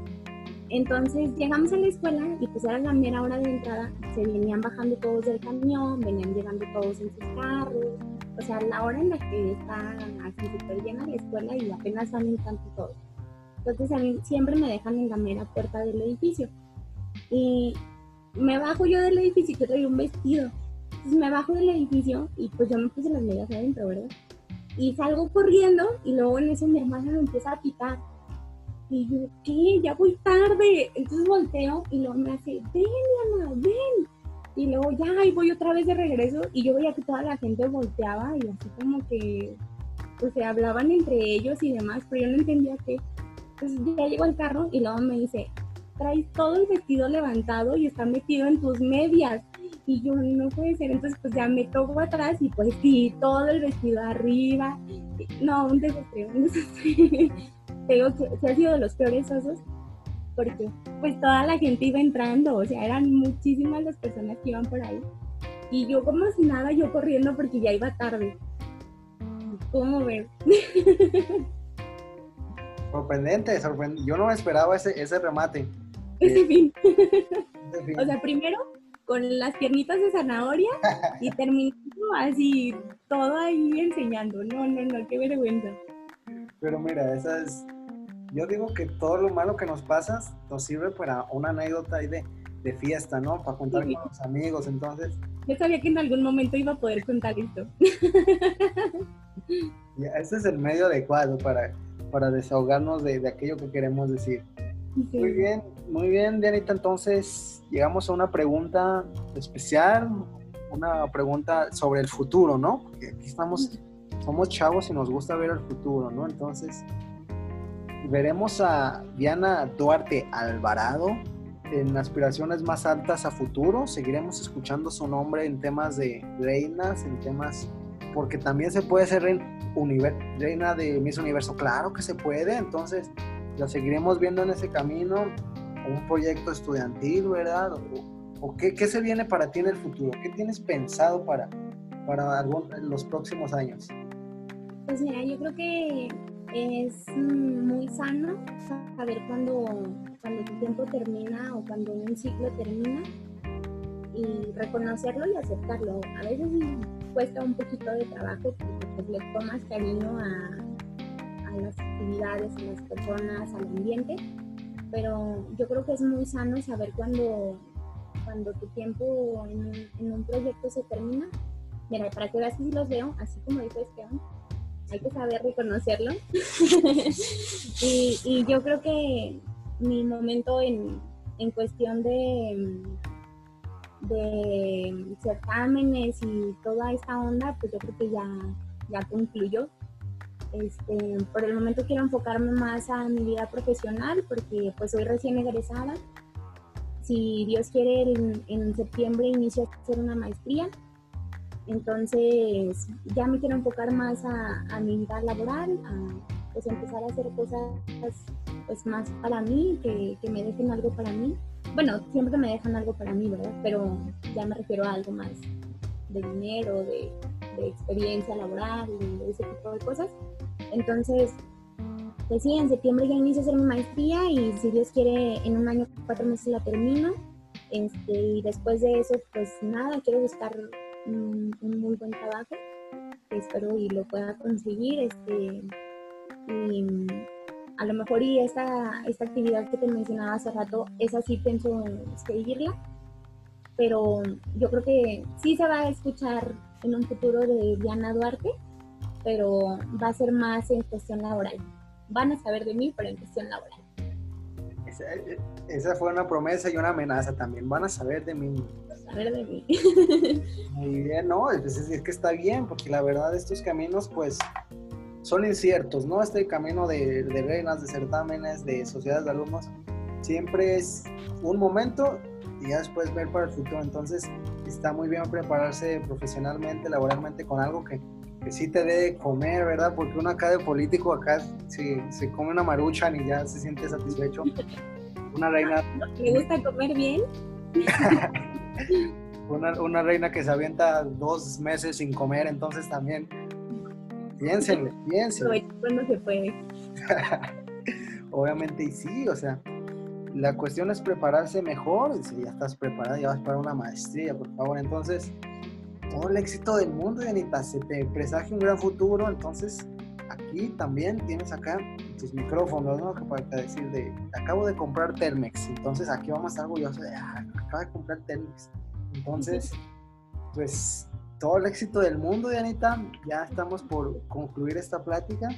Entonces 0.70 1.36
llegamos 1.36 1.74
a 1.74 1.78
la 1.78 1.88
escuela 1.88 2.26
y 2.39 2.47
pues 2.47 2.64
era 2.64 2.80
la 2.80 2.93
mera 2.93 3.22
hora 3.22 3.38
de 3.38 3.49
entrada, 3.49 3.91
se 4.14 4.26
venían 4.26 4.62
bajando 4.62 4.95
todos 4.95 5.26
del 5.26 5.41
camión, 5.41 5.99
venían 5.99 6.34
llegando 6.34 6.66
todos 6.74 7.01
en 7.01 7.10
sus 7.10 7.36
carros, 7.36 7.99
o 8.38 8.42
sea, 8.42 8.60
la 8.62 8.84
hora 8.84 9.00
en 9.00 9.10
la 9.10 9.18
que 9.18 9.52
está 9.54 9.98
así 10.26 10.58
súper 10.60 10.84
llena 10.84 11.08
la 11.08 11.16
escuela 11.16 11.56
y 11.56 11.72
apenas 11.72 12.12
van 12.12 12.28
entrando 12.28 12.62
todos. 12.76 12.96
Entonces 13.60 13.92
a 13.92 13.98
mí 13.98 14.18
siempre 14.24 14.56
me 14.56 14.70
dejan 14.70 15.00
en 15.00 15.10
la 15.10 15.18
mera 15.18 15.46
puerta 15.46 15.80
del 15.80 16.02
edificio. 16.02 16.50
Y 17.32 17.74
me 18.36 18.60
bajo 18.60 18.86
yo 18.86 19.02
del 19.02 19.18
edificio 19.18 19.58
yo 19.58 19.68
traía 19.68 19.88
un 19.88 19.98
vestido. 19.98 20.52
Entonces 20.92 21.20
me 21.20 21.32
bajo 21.32 21.54
del 21.54 21.70
edificio 21.70 22.30
y 22.36 22.50
pues 22.50 22.70
yo 22.70 22.78
me 22.78 22.90
puse 22.90 23.10
las 23.10 23.22
medias 23.22 23.50
adentro, 23.50 23.88
¿verdad? 23.88 24.10
Y 24.78 24.94
salgo 24.96 25.30
corriendo 25.30 25.86
y 26.04 26.14
luego 26.14 26.38
en 26.40 26.50
eso 26.50 26.68
mi 26.68 26.80
hermana 26.80 27.12
me 27.12 27.20
empieza 27.20 27.52
a 27.52 27.62
pitar. 27.62 28.00
Y 28.90 29.08
yo, 29.08 29.30
¿qué? 29.44 29.80
Ya 29.82 29.94
voy 29.96 30.18
tarde. 30.24 30.92
Entonces 30.94 31.28
volteo 31.28 31.84
y 31.90 32.00
luego 32.00 32.16
me 32.16 32.34
hace, 32.34 32.62
ven, 32.74 32.84
Diana, 32.84 33.52
ven. 33.56 34.14
Y 34.56 34.68
luego 34.68 34.91
ya, 34.91 35.26
y 35.26 35.32
voy 35.32 35.51
otra 35.51 35.74
vez 35.74 35.86
de 35.86 35.93
regreso 35.93 36.41
y 36.53 36.64
yo 36.64 36.76
veía 36.76 36.93
que 36.93 37.01
toda 37.01 37.22
la 37.24 37.38
gente 37.38 37.68
volteaba 37.68 38.34
y 38.38 38.47
así 38.47 38.70
como 38.80 39.06
que, 39.08 39.56
pues 40.20 40.34
se 40.34 40.43
hablaban 40.43 40.91
entre 40.91 41.18
ellos 41.18 41.62
y 41.62 41.74
demás, 41.74 42.03
pero 42.10 42.24
yo 42.24 42.32
no 42.32 42.38
entendía 42.38 42.76
qué. 42.86 42.97
Entonces 43.51 43.95
ya 43.97 44.08
llegó 44.08 44.24
al 44.24 44.36
carro 44.36 44.70
y 44.72 44.80
luego 44.80 44.99
me 44.99 45.20
dice, 45.20 45.47
traes 45.97 46.26
todo 46.34 46.56
el 46.56 46.68
vestido 46.68 47.08
levantado 47.10 47.76
y 47.76 47.88
está 47.88 48.06
metido 48.06 48.47
en 48.47 48.60
tus 48.60 48.80
medias. 48.80 49.43
Y 49.86 50.01
yo, 50.01 50.16
no 50.16 50.49
puede 50.49 50.76
ser. 50.76 50.91
Entonces, 50.91 51.20
pues 51.22 51.34
ya 51.34 51.47
me 51.47 51.66
toco 51.66 51.99
atrás 51.99 52.41
y 52.41 52.49
pues 52.49 52.74
sí, 52.82 53.14
todo 53.22 53.47
el 53.47 53.62
vestido 53.62 54.01
arriba. 54.01 54.80
No, 55.41 55.68
un 55.68 55.80
desastre, 55.80 56.26
un 56.28 56.43
desastre. 56.43 57.32
Que 57.88 58.01
ha 58.01 58.56
sido 58.56 58.72
de 58.72 58.80
los 58.80 58.95
peores 58.95 59.30
osos 59.30 59.60
porque 60.36 60.70
pues 61.00 61.20
toda 61.22 61.46
la 61.46 61.58
gente 61.58 61.86
iba 61.86 62.00
entrando, 62.00 62.58
o 62.58 62.66
sea, 62.66 62.84
eran 62.84 63.14
muchísimas 63.14 63.84
las 63.84 63.98
personas 63.98 64.38
que 64.44 64.52
iban 64.52 64.66
por 64.66 64.82
ahí. 64.82 65.00
Y 65.72 65.88
yo 65.88 66.04
como 66.04 66.26
si 66.32 66.44
nada, 66.44 66.72
yo 66.72 66.92
corriendo 66.92 67.36
porque 67.36 67.60
ya 67.60 67.74
iba 67.74 67.96
tarde. 67.98 68.38
¿Cómo 69.72 70.04
ves? 70.06 70.28
Sorprendente, 72.92 73.60
sorprendente. 73.60 74.04
Yo 74.06 74.16
no 74.16 74.32
esperaba 74.32 74.76
ese, 74.76 75.02
ese 75.02 75.20
remate. 75.20 75.68
Ese 76.22 76.46
fin. 76.46 76.72
O 78.00 78.06
sea, 78.06 78.22
primero 78.22 78.58
con 79.04 79.38
las 79.38 79.54
piernitas 79.58 80.00
de 80.00 80.12
zanahoria 80.12 80.70
y 81.22 81.30
terminando 81.32 82.14
así, 82.18 82.74
todo 83.10 83.38
ahí 83.38 83.82
enseñando. 83.82 84.42
No, 84.46 84.66
no, 84.66 84.82
no, 84.82 85.08
qué 85.10 85.18
vergüenza. 85.20 85.68
Pero 86.62 86.80
mira, 86.80 87.14
esa 87.14 87.42
es. 87.42 87.66
Yo 88.36 88.46
digo 88.46 88.68
que 88.74 88.86
todo 88.86 89.18
lo 89.18 89.30
malo 89.30 89.56
que 89.56 89.66
nos 89.66 89.82
pasa 89.82 90.20
nos 90.50 90.64
sirve 90.64 90.92
para 90.92 91.26
una 91.32 91.50
anécdota 91.50 91.96
ahí 91.96 92.08
de, 92.08 92.24
de 92.64 92.74
fiesta, 92.74 93.20
¿no? 93.20 93.42
Para 93.42 93.58
contar 93.58 93.84
con 93.84 93.94
los 93.94 94.22
amigos, 94.22 94.68
entonces. 94.68 95.18
Yo 95.48 95.56
sabía 95.56 95.80
que 95.80 95.88
en 95.88 95.98
algún 95.98 96.22
momento 96.22 96.58
iba 96.58 96.74
a 96.74 96.80
poder 96.80 97.04
contar 97.06 97.36
esto. 97.40 97.66
Ya, 99.98 100.10
ese 100.18 100.38
es 100.38 100.46
el 100.46 100.58
medio 100.58 100.88
adecuado 100.88 101.38
para 101.38 101.74
para 102.16 102.32
desahogarnos 102.32 103.04
de, 103.04 103.28
aquello 103.28 103.58
que 103.58 103.70
queremos 103.70 104.10
decir. 104.10 104.42
Muy 105.12 105.32
bien, 105.34 105.62
muy 105.90 106.10
bien, 106.10 106.40
Dianita. 106.40 106.72
Entonces, 106.72 107.62
llegamos 107.70 108.10
a 108.10 108.14
una 108.14 108.32
pregunta 108.32 109.04
especial, 109.36 110.10
una 110.72 111.12
pregunta 111.12 111.74
sobre 111.74 112.00
el 112.00 112.08
futuro, 112.08 112.58
¿no? 112.58 112.80
Porque 112.84 113.10
aquí 113.10 113.26
estamos, 113.26 113.78
somos 114.24 114.48
chavos 114.48 114.90
y 114.90 114.94
nos 114.94 115.10
gusta 115.10 115.36
ver 115.36 115.52
el 115.52 115.60
futuro, 115.60 116.10
¿no? 116.10 116.26
Entonces, 116.26 116.86
veremos 118.10 118.62
a 118.62 119.03
Diana 119.18 119.66
Duarte 119.78 120.28
Alvarado 120.32 121.08
en 121.72 121.97
aspiraciones 121.97 122.62
más 122.62 122.86
altas 122.86 123.26
a 123.26 123.32
futuro. 123.32 123.88
Seguiremos 123.88 124.41
escuchando 124.41 124.91
su 124.91 125.08
nombre 125.08 125.45
en 125.45 125.60
temas 125.60 125.97
de 125.97 126.24
reinas, 126.39 127.03
en 127.03 127.20
temas 127.20 127.70
porque 128.14 128.38
también 128.38 128.72
se 128.72 128.82
puede 128.82 129.06
ser 129.06 129.24
reina 130.39 130.74
de 130.74 130.99
Miss 131.01 131.18
Universo, 131.18 131.53
claro 131.56 131.91
que 131.91 132.01
se 132.01 132.16
puede, 132.16 132.56
entonces 132.56 133.12
la 133.58 133.68
seguiremos 133.68 134.20
viendo 134.20 134.41
en 134.41 134.51
ese 134.51 134.70
camino, 134.70 135.26
un 135.88 136.08
proyecto 136.08 136.51
estudiantil, 136.51 137.28
¿verdad? 137.28 137.74
¿O, 138.39 138.56
qué, 138.56 138.74
qué, 138.74 138.88
se 138.88 139.01
viene 139.01 139.26
para 139.26 139.51
ti 139.51 139.60
en 139.60 139.68
el 139.68 139.76
futuro? 139.76 140.12
¿Qué 140.24 140.30
tienes 140.30 140.62
pensado 140.62 141.26
para, 141.26 141.49
para 142.08 142.41
los 142.43 143.03
próximos 143.03 143.53
años? 143.53 143.89
Pues 144.86 145.01
mira, 145.01 145.22
yo 145.24 145.38
creo 145.38 145.56
que 145.56 146.08
es 146.56 147.10
muy 147.18 147.86
sano 147.89 148.38
saber 148.95 149.18
cuando, 149.28 149.66
cuando 150.22 150.43
tu 150.45 150.58
tiempo 150.60 150.86
termina 150.86 151.53
o 151.53 151.66
cuando 151.66 151.91
un 151.91 152.16
ciclo 152.16 152.49
termina 152.53 153.03
y 154.14 154.53
reconocerlo 154.53 155.28
y 155.28 155.36
aceptarlo. 155.36 155.99
A 156.18 156.22
veces 156.22 156.47
cuesta 157.14 157.43
un 157.43 157.56
poquito 157.56 157.91
de 157.91 158.06
trabajo 158.06 158.56
porque 158.58 158.88
pues, 158.95 159.10
le 159.10 159.20
tomas 159.34 159.62
cariño 159.68 160.18
a, 160.18 161.49
a, 161.49 161.58
las 161.58 161.78
actividades, 161.78 162.56
a 162.56 162.62
las 162.62 162.82
personas, 162.84 163.53
al 163.53 163.68
ambiente, 163.68 164.16
pero 164.91 165.45
yo 165.58 165.68
creo 165.68 165.86
que 165.86 165.91
es 165.91 166.01
muy 166.01 166.26
sano 166.26 166.62
saber 166.62 166.93
cuando, 166.95 167.60
cuando 168.24 168.53
tu 168.53 168.68
tiempo 168.68 169.45
en, 169.49 170.12
un 170.12 170.24
proyecto 170.24 170.70
se 170.70 170.84
termina. 170.84 171.28
Mira, 171.89 172.10
para 172.12 172.32
que 172.32 172.38
veas 172.38 172.56
si 172.56 172.72
los 172.72 172.88
veo, 172.88 173.14
así 173.20 173.41
como 173.41 173.60
dice 173.60 173.82
Esteban, 173.82 174.22
hay 174.96 175.02
que 175.02 175.12
saber 175.12 175.41
reconocerlo. 175.43 176.12
y, 177.82 178.46
yo 178.48 178.62
creo 178.62 178.82
que 178.82 179.39
mi 179.80 180.04
momento 180.04 180.62
en, 180.62 181.02
en 181.38 181.52
cuestión 181.52 182.04
de 182.04 182.84
de 184.08 185.16
certámenes 185.22 186.20
y 186.22 186.54
toda 186.64 186.91
esta 186.93 187.20
onda, 187.20 187.58
pues 187.60 187.72
yo 187.72 187.80
creo 187.80 187.98
que 187.98 188.10
ya, 188.10 188.28
ya 188.89 189.02
concluyó. 189.10 189.68
Este, 190.54 191.18
por 191.34 191.43
el 191.43 191.54
momento 191.56 191.86
quiero 191.86 192.04
enfocarme 192.04 192.52
más 192.52 192.89
a 192.89 193.10
mi 193.10 193.24
vida 193.24 193.50
profesional 193.50 194.24
porque 194.28 194.74
pues 194.78 194.91
soy 194.91 195.04
recién 195.04 195.38
egresada. 195.38 195.93
Si 197.02 197.46
Dios 197.46 197.70
quiere, 197.70 198.14
en, 198.14 198.43
en 198.48 198.76
septiembre 198.76 199.28
inicio 199.28 199.64
a 199.64 199.82
hacer 199.82 200.00
una 200.00 200.16
maestría. 200.16 200.70
Entonces 201.68 202.88
ya 203.16 203.28
me 203.28 203.39
quiero 203.39 203.55
enfocar 203.55 203.91
más 203.93 204.24
a, 204.26 204.66
a 204.70 204.80
mi 204.80 204.97
vida 204.97 205.22
laboral, 205.22 205.80
a 205.86 206.53
pues 206.53 206.68
empezar 206.68 207.03
a 207.03 207.07
hacer 207.07 207.28
cosas 207.36 207.59
pues 208.68 208.86
más 208.86 209.09
para 209.22 209.41
mí, 209.41 209.80
que, 209.84 210.18
que 210.22 210.30
me 210.30 210.43
dejen 210.43 210.72
algo 210.72 210.89
para 210.89 211.11
mí 211.11 211.36
bueno, 211.76 211.99
siempre 212.13 212.38
me 212.38 212.51
dejan 212.53 212.76
algo 212.76 212.93
para 212.93 213.13
mí, 213.13 213.30
¿verdad? 213.30 213.51
Pero 213.61 213.97
ya 214.34 214.45
me 214.45 214.55
refiero 214.55 214.86
a 214.86 214.93
algo 214.93 215.11
más 215.11 215.32
de 216.09 216.22
dinero, 216.22 216.84
de, 216.84 217.11
experiencia 217.57 218.36
laboral, 218.36 218.88
de, 218.99 219.30
ese 219.30 219.43
tipo 219.43 219.72
de 219.72 219.80
cosas. 219.80 220.09
Entonces, 220.72 221.34
pues 222.30 222.43
sí, 222.43 222.57
en 222.57 222.70
septiembre 222.70 223.07
ya 223.07 223.16
inicio 223.16 223.41
a 223.41 223.43
hacer 223.43 223.55
mi 223.55 223.63
maestría 223.63 224.30
y 224.30 224.53
si 224.57 224.72
Dios 224.72 224.89
quiere, 224.91 225.38
en 225.45 225.57
un 225.57 225.68
año, 225.68 225.88
cuatro 226.05 226.26
meses 226.26 226.47
la 226.47 226.59
termino. 226.61 227.13
Este, 227.72 228.11
y 228.11 228.41
después 228.41 228.82
de 228.82 228.99
eso, 228.99 229.16
pues 229.34 229.51
nada, 229.61 229.99
quiero 230.01 230.22
buscar 230.22 230.55
un, 231.06 231.51
muy 231.62 231.95
buen 231.95 232.12
trabajo, 232.12 232.56
espero 233.30 233.78
y 233.78 233.89
lo 233.89 234.06
pueda 234.06 234.38
conseguir. 234.38 234.99
Este, 234.99 235.64
y 236.47 236.86
a 237.78 237.86
lo 237.86 237.93
mejor 237.93 238.22
y 238.22 238.39
esta, 238.39 239.03
esta 239.06 239.26
actividad 239.26 239.70
que 239.70 239.78
te 239.78 239.88
mencionaba 239.88 240.36
hace 240.36 240.51
rato, 240.51 240.86
esa 240.99 241.22
sí 241.22 241.38
pienso 241.38 241.84
seguirla, 242.26 242.76
pero 243.78 244.22
yo 244.58 244.70
creo 244.70 244.84
que 244.84 245.26
sí 245.41 245.58
se 245.58 245.68
va 245.68 245.82
a 245.82 245.89
escuchar 245.89 246.56
en 246.84 246.95
un 246.95 247.03
futuro 247.03 247.39
de 247.41 247.76
Diana 247.78 248.14
Duarte, 248.14 248.51
pero 249.24 249.80
va 250.01 250.10
a 250.10 250.14
ser 250.14 250.32
más 250.32 250.70
en 250.72 250.84
cuestión 250.84 251.22
laboral. 251.22 251.58
Van 252.10 252.32
a 252.32 252.38
saber 252.38 252.64
de 252.64 252.76
mí, 252.76 252.93
pero 252.95 253.10
en 253.10 253.18
cuestión 253.18 253.49
laboral. 253.49 253.85
Esa, 255.68 255.96
fue 255.96 256.12
una 256.12 256.28
promesa 256.28 256.70
y 256.70 256.78
una 256.78 256.89
amenaza 256.89 257.36
también. 257.36 257.68
Van 257.68 257.84
a 257.84 257.89
saber 257.89 258.26
de 258.26 258.36
mí. 258.36 258.56
Saber 259.06 259.34
de 259.34 259.43
mí. 259.43 259.66
Muy 260.72 261.04
bien, 261.04 261.28
no, 261.28 261.52
es, 261.52 261.66
es 261.66 262.02
que 262.02 262.12
está 262.12 262.32
bien, 262.32 262.68
porque 262.68 262.89
la 262.89 263.02
verdad 263.02 263.36
estos 263.36 263.62
caminos, 263.62 264.10
pues, 264.10 264.38
son 265.22 265.43
inciertos, 265.43 266.06
¿no? 266.06 266.22
Este 266.22 266.46
camino 266.48 266.88
de, 266.88 267.24
de 267.24 267.41
reinas, 267.41 267.82
de 267.82 267.88
certámenes, 267.88 268.64
de 268.64 268.86
sociedades 268.86 269.26
de 269.26 269.32
alumnos, 269.32 269.70
siempre 270.22 270.76
es 270.76 271.04
un 271.41 271.58
momento 271.58 272.20
y 272.62 272.70
ya 272.70 272.80
después 272.80 273.14
ver 273.14 273.32
para 273.32 273.46
el 273.46 273.52
futuro. 273.52 273.82
Entonces, 273.82 274.24
está 274.68 274.93
muy 274.93 275.10
bien 275.10 275.24
prepararse 275.24 276.02
profesionalmente, 276.08 276.89
laboralmente 276.89 277.46
con 277.46 277.60
algo 277.60 277.84
que, 277.84 278.00
que 278.44 278.52
sí 278.52 278.68
te 278.68 278.84
dé 278.84 279.16
comer, 279.16 279.66
¿verdad? 279.66 279.94
Porque 279.96 280.18
uno 280.18 280.30
acá 280.30 280.52
de 280.52 280.60
político, 280.60 281.14
acá 281.14 281.40
si 281.68 282.02
se 282.10 282.32
come 282.32 282.52
una 282.52 282.64
maruchan 282.64 283.16
y 283.16 283.28
ya 283.28 283.46
se 283.46 283.60
siente 283.60 283.90
satisfecho. 283.90 284.44
Una 285.36 285.50
reina. 285.50 285.84
¿Le 286.20 286.32
gusta 286.32 286.62
comer 286.64 286.94
bien? 286.94 287.22
una, 289.50 289.82
una, 289.82 290.04
reina 290.04 290.32
que 290.32 290.44
se 290.44 290.52
avienta 290.52 291.04
dos 291.04 291.60
meses 291.60 291.98
sin 291.98 292.14
comer, 292.14 292.48
entonces 292.48 292.88
también 292.90 293.28
piénsenle, 294.40 294.94
piénsenle. 295.10 295.68
Cuando 295.80 296.06
se 296.08 296.18
puede. 296.20 296.54
Obviamente, 298.32 298.84
y 298.84 298.92
sí, 298.92 299.28
o 299.28 299.36
sea, 299.36 299.60
la 300.34 300.56
cuestión 300.56 300.92
es 300.92 301.02
prepararse 301.02 301.62
mejor. 301.62 302.22
Si 302.24 302.44
ya 302.44 302.50
estás 302.50 302.76
preparada, 302.76 303.20
ya 303.20 303.30
vas 303.30 303.40
para 303.40 303.58
una 303.58 303.74
maestría, 303.74 304.38
por 304.38 304.54
favor. 304.56 304.78
Entonces, 304.78 305.32
todo 306.10 306.30
el 306.30 306.38
éxito 306.38 306.78
del 306.78 306.91
mundo, 306.91 307.22
Yanita, 307.24 307.64
se 307.64 307.80
te 307.80 308.06
presagia 308.06 308.53
un 308.53 308.60
gran 308.60 308.78
futuro. 308.78 309.30
Entonces, 309.30 309.88
aquí 310.30 310.70
también 310.78 311.26
tienes 311.28 311.51
acá 311.51 311.78
tus 312.18 312.34
micrófonos, 312.34 312.99
¿no? 312.99 313.14
Para 313.28 313.43
decir 313.43 313.89
de, 313.91 314.14
acabo 314.34 314.66
de 314.66 314.76
comprar 314.76 315.14
Telmex. 315.16 315.68
Entonces, 315.70 316.10
aquí 316.10 316.32
vamos 316.32 316.45
a 316.45 316.49
estar 316.49 316.66
orgullosos 316.66 317.01
de, 317.01 317.16
ah, 317.16 317.45
acabo 317.56 317.80
de 317.80 317.89
comprar 317.89 318.20
Telmex. 318.28 318.70
Entonces, 319.14 319.72
pues, 320.53 321.08
todo 321.39 321.58
el 321.58 321.66
éxito 321.66 321.99
del 321.99 322.18
mundo, 322.18 322.51
Yanita. 322.51 323.01
Ya 323.28 323.43
estamos 323.43 323.84
por 323.84 324.26
concluir 324.28 324.78
esta 324.78 325.03
plática 325.03 325.49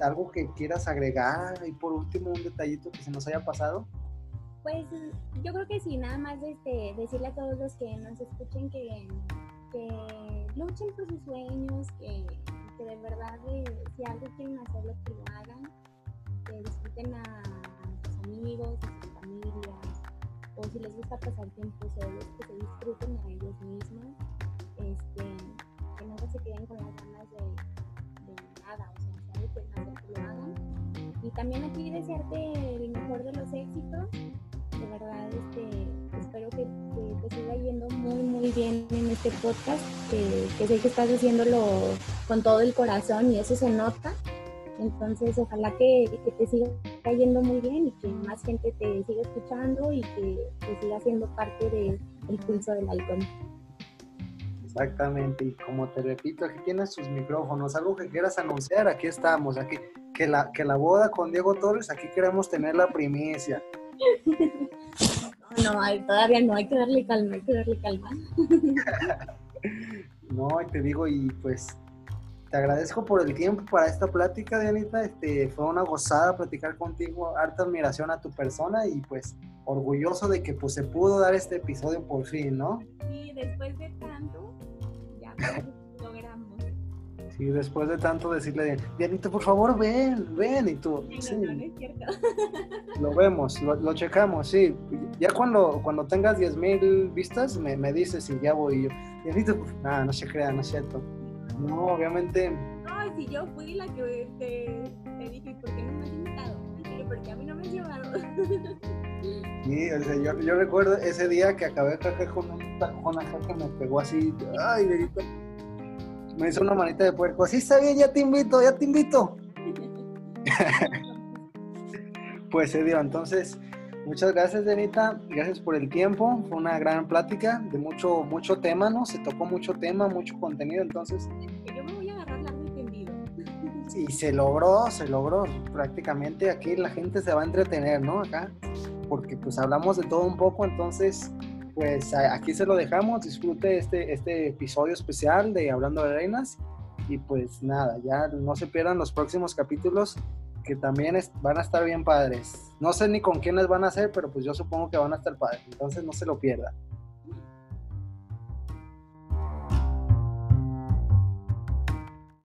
algo 0.00 0.30
que 0.30 0.50
quieras 0.52 0.88
agregar 0.88 1.54
y 1.66 1.72
por 1.72 1.92
último 1.92 2.30
un 2.30 2.42
detallito 2.42 2.90
que 2.90 3.02
se 3.02 3.10
nos 3.10 3.26
haya 3.26 3.44
pasado. 3.44 3.86
Pues 4.62 4.86
yo 5.42 5.52
creo 5.52 5.66
que 5.66 5.80
sí, 5.80 5.96
nada 5.96 6.18
más 6.18 6.38
este, 6.42 6.94
decirle 6.96 7.28
a 7.28 7.34
todos 7.34 7.58
los 7.58 7.74
que 7.74 7.96
nos 7.96 8.20
escuchen 8.20 8.70
que, 8.70 9.08
que 9.72 10.46
luchen 10.54 10.88
por 10.94 11.08
sus 11.08 11.22
sueños, 11.22 11.88
que, 11.98 12.26
que 12.76 12.84
de 12.84 12.96
verdad 12.96 13.38
eh, 13.48 13.64
si 13.96 14.04
algo 14.04 14.26
quieren 14.36 14.58
hacerlo, 14.58 14.94
que 15.04 15.14
lo 15.14 15.24
hagan, 15.36 15.72
que 16.44 16.58
disfruten 16.58 17.14
a 17.14 17.42
sus 18.04 18.18
amigos, 18.24 18.78
a 18.82 19.02
sus 19.02 19.12
familias, 19.14 20.02
o 20.56 20.64
si 20.64 20.78
les 20.78 20.94
gusta 20.94 21.18
pasar 21.18 21.48
tiempo 21.50 21.88
solos, 21.98 22.24
que 22.38 22.46
se 22.46 22.54
disfruten 22.54 23.18
a 23.18 23.28
ellos 23.28 23.60
mismos, 23.62 24.14
este, 24.76 25.24
que 25.96 26.04
nunca 26.04 26.26
se 26.28 26.38
queden 26.40 26.66
con 26.66 26.76
las 26.76 26.94
ganas 26.96 27.30
de, 27.30 28.34
nada, 28.62 28.92
o 28.96 29.00
sea, 29.00 29.22
y 31.22 31.30
también 31.30 31.64
aquí 31.64 31.90
desearte 31.90 32.52
el 32.74 32.90
mejor 32.90 33.22
de 33.22 33.32
los 33.32 33.52
éxitos. 33.52 34.08
De 34.82 34.88
verdad, 34.88 35.28
este, 35.28 36.20
espero 36.20 36.50
que, 36.50 36.66
te 37.28 37.36
siga 37.36 37.54
yendo 37.54 37.88
muy, 37.90 38.22
muy 38.22 38.50
bien 38.50 38.84
en 38.90 39.10
este 39.10 39.30
podcast, 39.42 39.80
que, 40.10 40.66
sé 40.66 40.78
que 40.80 40.88
estás 40.88 41.08
haciéndolo 41.08 41.64
con 42.26 42.42
todo 42.42 42.60
el 42.60 42.74
corazón 42.74 43.30
y 43.30 43.38
eso 43.38 43.54
se 43.54 43.70
nota. 43.70 44.12
Entonces, 44.80 45.38
ojalá 45.38 45.72
que, 45.78 46.10
te 46.36 46.46
siga 46.46 46.68
yendo 47.16 47.42
muy 47.42 47.60
bien 47.60 47.86
y 47.86 47.92
que 47.92 48.08
más 48.08 48.42
gente 48.42 48.72
te 48.72 49.04
siga 49.04 49.22
escuchando 49.22 49.92
y 49.92 50.00
que, 50.00 50.50
siga 50.80 51.00
siendo 51.00 51.26
parte 51.36 51.70
del 51.70 52.38
pulso 52.44 52.72
del 52.72 52.88
halcón. 52.88 53.20
Exactamente, 54.64 55.44
y 55.44 55.52
como 55.64 55.88
te 55.90 56.02
repito, 56.02 56.44
aquí 56.46 56.58
tienes 56.64 56.94
sus 56.94 57.06
micrófonos, 57.08 57.76
algo 57.76 57.94
que 57.94 58.08
quieras 58.08 58.38
anunciar, 58.38 58.88
aquí 58.88 59.06
estamos, 59.06 59.58
aquí, 59.58 59.76
que 60.14 60.26
la, 60.26 60.50
que 60.50 60.64
la 60.64 60.76
boda 60.76 61.10
con 61.10 61.30
Diego 61.30 61.54
Torres, 61.54 61.90
aquí 61.90 62.08
queremos 62.14 62.48
tener 62.48 62.74
la 62.74 62.88
primicia. 62.88 63.62
No, 65.62 65.72
todavía 66.06 66.40
no, 66.40 66.54
hay 66.54 66.66
que 66.66 66.74
darle 66.74 67.06
calma, 67.06 67.34
hay 67.34 67.40
que 67.42 67.52
darle 67.52 67.80
calma. 67.80 68.10
no, 70.30 70.48
te 70.70 70.80
digo, 70.80 71.06
y 71.06 71.28
pues 71.42 71.76
te 72.50 72.56
agradezco 72.56 73.04
por 73.04 73.22
el 73.26 73.34
tiempo 73.34 73.64
para 73.70 73.86
esta 73.86 74.06
plática, 74.06 74.60
Dianita. 74.60 75.02
Este, 75.02 75.48
fue 75.48 75.66
una 75.66 75.82
gozada 75.82 76.36
platicar 76.36 76.76
contigo, 76.76 77.36
harta 77.36 77.64
admiración 77.64 78.10
a 78.10 78.20
tu 78.20 78.30
persona 78.30 78.86
y 78.86 79.00
pues 79.00 79.36
orgulloso 79.64 80.28
de 80.28 80.42
que 80.42 80.54
pues 80.54 80.74
se 80.74 80.82
pudo 80.84 81.18
dar 81.20 81.34
este 81.34 81.56
episodio 81.56 82.06
por 82.06 82.26
fin, 82.26 82.58
¿no? 82.58 82.80
Sí, 83.10 83.32
después 83.34 83.76
de 83.78 83.90
tanto, 84.00 84.54
ya. 85.20 85.34
Sí, 87.36 87.46
después 87.46 87.88
de 87.88 87.98
tanto 87.98 88.32
decirle, 88.32 88.76
Dianita, 88.98 89.30
por 89.30 89.42
favor, 89.42 89.78
ven, 89.78 90.36
ven, 90.36 90.68
y 90.68 90.74
tú, 90.74 91.04
sí, 91.18 91.36
no, 91.36 91.52
es 91.52 91.72
cierto. 91.78 92.06
Lo 93.00 93.14
vemos, 93.14 93.60
lo, 93.62 93.94
checamos, 93.94 94.48
sí. 94.48 94.76
Ya 95.18 95.30
cuando, 95.32 95.80
cuando 95.82 96.06
tengas 96.06 96.38
10 96.38 96.56
mil 96.56 97.10
vistas, 97.10 97.56
me, 97.58 97.76
me 97.76 97.92
dices 97.92 98.28
y 98.30 98.38
ya 98.42 98.52
voy 98.52 98.84
yo. 98.84 98.88
Dianita, 99.24 99.54
nada, 99.82 100.04
no 100.04 100.12
se 100.12 100.26
crea, 100.26 100.52
no 100.52 100.60
es 100.60 100.68
cierto 100.68 101.02
no, 101.58 101.86
obviamente. 101.86 102.50
No, 102.50 103.16
si 103.16 103.26
yo 103.26 103.46
fui 103.54 103.74
la 103.74 103.86
que 103.94 104.28
te, 104.38 104.92
te 105.18 105.30
dije, 105.30 105.54
¿por 105.60 105.74
qué 105.74 105.82
no 105.82 105.92
me 105.92 106.04
has 106.04 106.10
invitado? 106.10 106.56
Porque 107.08 107.30
a 107.30 107.36
mí 107.36 107.44
no 107.44 107.54
me 107.54 107.62
has 107.62 107.72
llevado. 107.72 108.12
Sí, 109.64 109.88
o 109.92 110.02
sea, 110.02 110.16
yo, 110.16 110.40
yo, 110.40 110.56
recuerdo 110.56 110.96
ese 110.96 111.28
día 111.28 111.56
que 111.56 111.66
acabé 111.66 111.96
de 111.96 112.26
con 112.26 112.50
un 112.50 112.78
tajón 112.80 113.20
acá 113.20 113.38
que 113.46 113.54
me 113.54 113.66
pegó 113.78 114.00
así, 114.00 114.34
ay, 114.58 115.08
me 116.36 116.48
hizo 116.48 116.60
una 116.60 116.74
manita 116.74 117.04
de 117.04 117.12
puerco, 117.12 117.46
sí 117.46 117.58
está 117.58 117.80
bien, 117.80 117.98
ya 117.98 118.12
te 118.12 118.20
invito, 118.20 118.62
ya 118.62 118.76
te 118.76 118.84
invito. 118.84 119.36
pues 122.50 122.70
se 122.70 122.84
dio, 122.84 123.00
entonces 123.00 123.58
Muchas 124.04 124.32
gracias, 124.32 124.64
Denita. 124.64 125.20
Gracias 125.28 125.60
por 125.60 125.76
el 125.76 125.88
tiempo. 125.88 126.42
Fue 126.48 126.58
una 126.58 126.78
gran 126.78 127.06
plática 127.06 127.62
de 127.70 127.78
mucho, 127.78 128.24
mucho 128.24 128.58
tema, 128.58 128.90
¿no? 128.90 129.06
Se 129.06 129.18
tocó 129.20 129.46
mucho 129.46 129.74
tema, 129.74 130.08
mucho 130.08 130.38
contenido, 130.40 130.82
entonces. 130.82 131.28
Yo 131.66 131.84
me 131.84 131.92
voy 131.92 132.08
a 132.08 132.14
agarrar 132.14 132.40
largo 132.40 132.62
y 133.94 134.10
se 134.10 134.32
logró, 134.32 134.90
se 134.90 135.06
logró. 135.06 135.44
Prácticamente 135.72 136.50
aquí 136.50 136.76
la 136.76 136.90
gente 136.90 137.22
se 137.22 137.32
va 137.32 137.42
a 137.42 137.44
entretener, 137.44 138.00
¿no? 138.00 138.20
Acá, 138.20 138.50
porque 139.08 139.36
pues 139.36 139.58
hablamos 139.58 139.96
de 139.96 140.04
todo 140.04 140.24
un 140.24 140.36
poco, 140.36 140.64
entonces, 140.64 141.30
pues 141.74 142.14
aquí 142.14 142.54
se 142.54 142.66
lo 142.66 142.74
dejamos. 142.74 143.22
Disfrute 143.22 143.78
este, 143.78 144.12
este 144.12 144.48
episodio 144.48 144.94
especial 144.94 145.54
de 145.54 145.70
Hablando 145.70 146.04
de 146.04 146.14
Reinas. 146.14 146.58
Y 147.08 147.18
pues 147.18 147.62
nada, 147.62 147.98
ya 148.04 148.28
no 148.28 148.54
se 148.54 148.66
pierdan 148.66 148.98
los 148.98 149.12
próximos 149.12 149.54
capítulos 149.54 150.16
que 150.62 150.76
también 150.76 151.18
van 151.42 151.58
a 151.58 151.62
estar 151.62 151.84
bien 151.84 152.04
padres. 152.04 152.72
No 152.80 152.92
sé 152.92 153.08
ni 153.08 153.20
con 153.20 153.40
quiénes 153.40 153.66
van 153.66 153.84
a 153.84 153.90
ser, 153.90 154.12
pero 154.12 154.30
pues 154.30 154.44
yo 154.44 154.54
supongo 154.54 154.90
que 154.90 154.96
van 154.96 155.12
a 155.12 155.16
estar 155.16 155.36
padres, 155.36 155.62
entonces 155.70 156.04
no 156.04 156.12
se 156.12 156.26
lo 156.26 156.38
pierdan. 156.38 156.74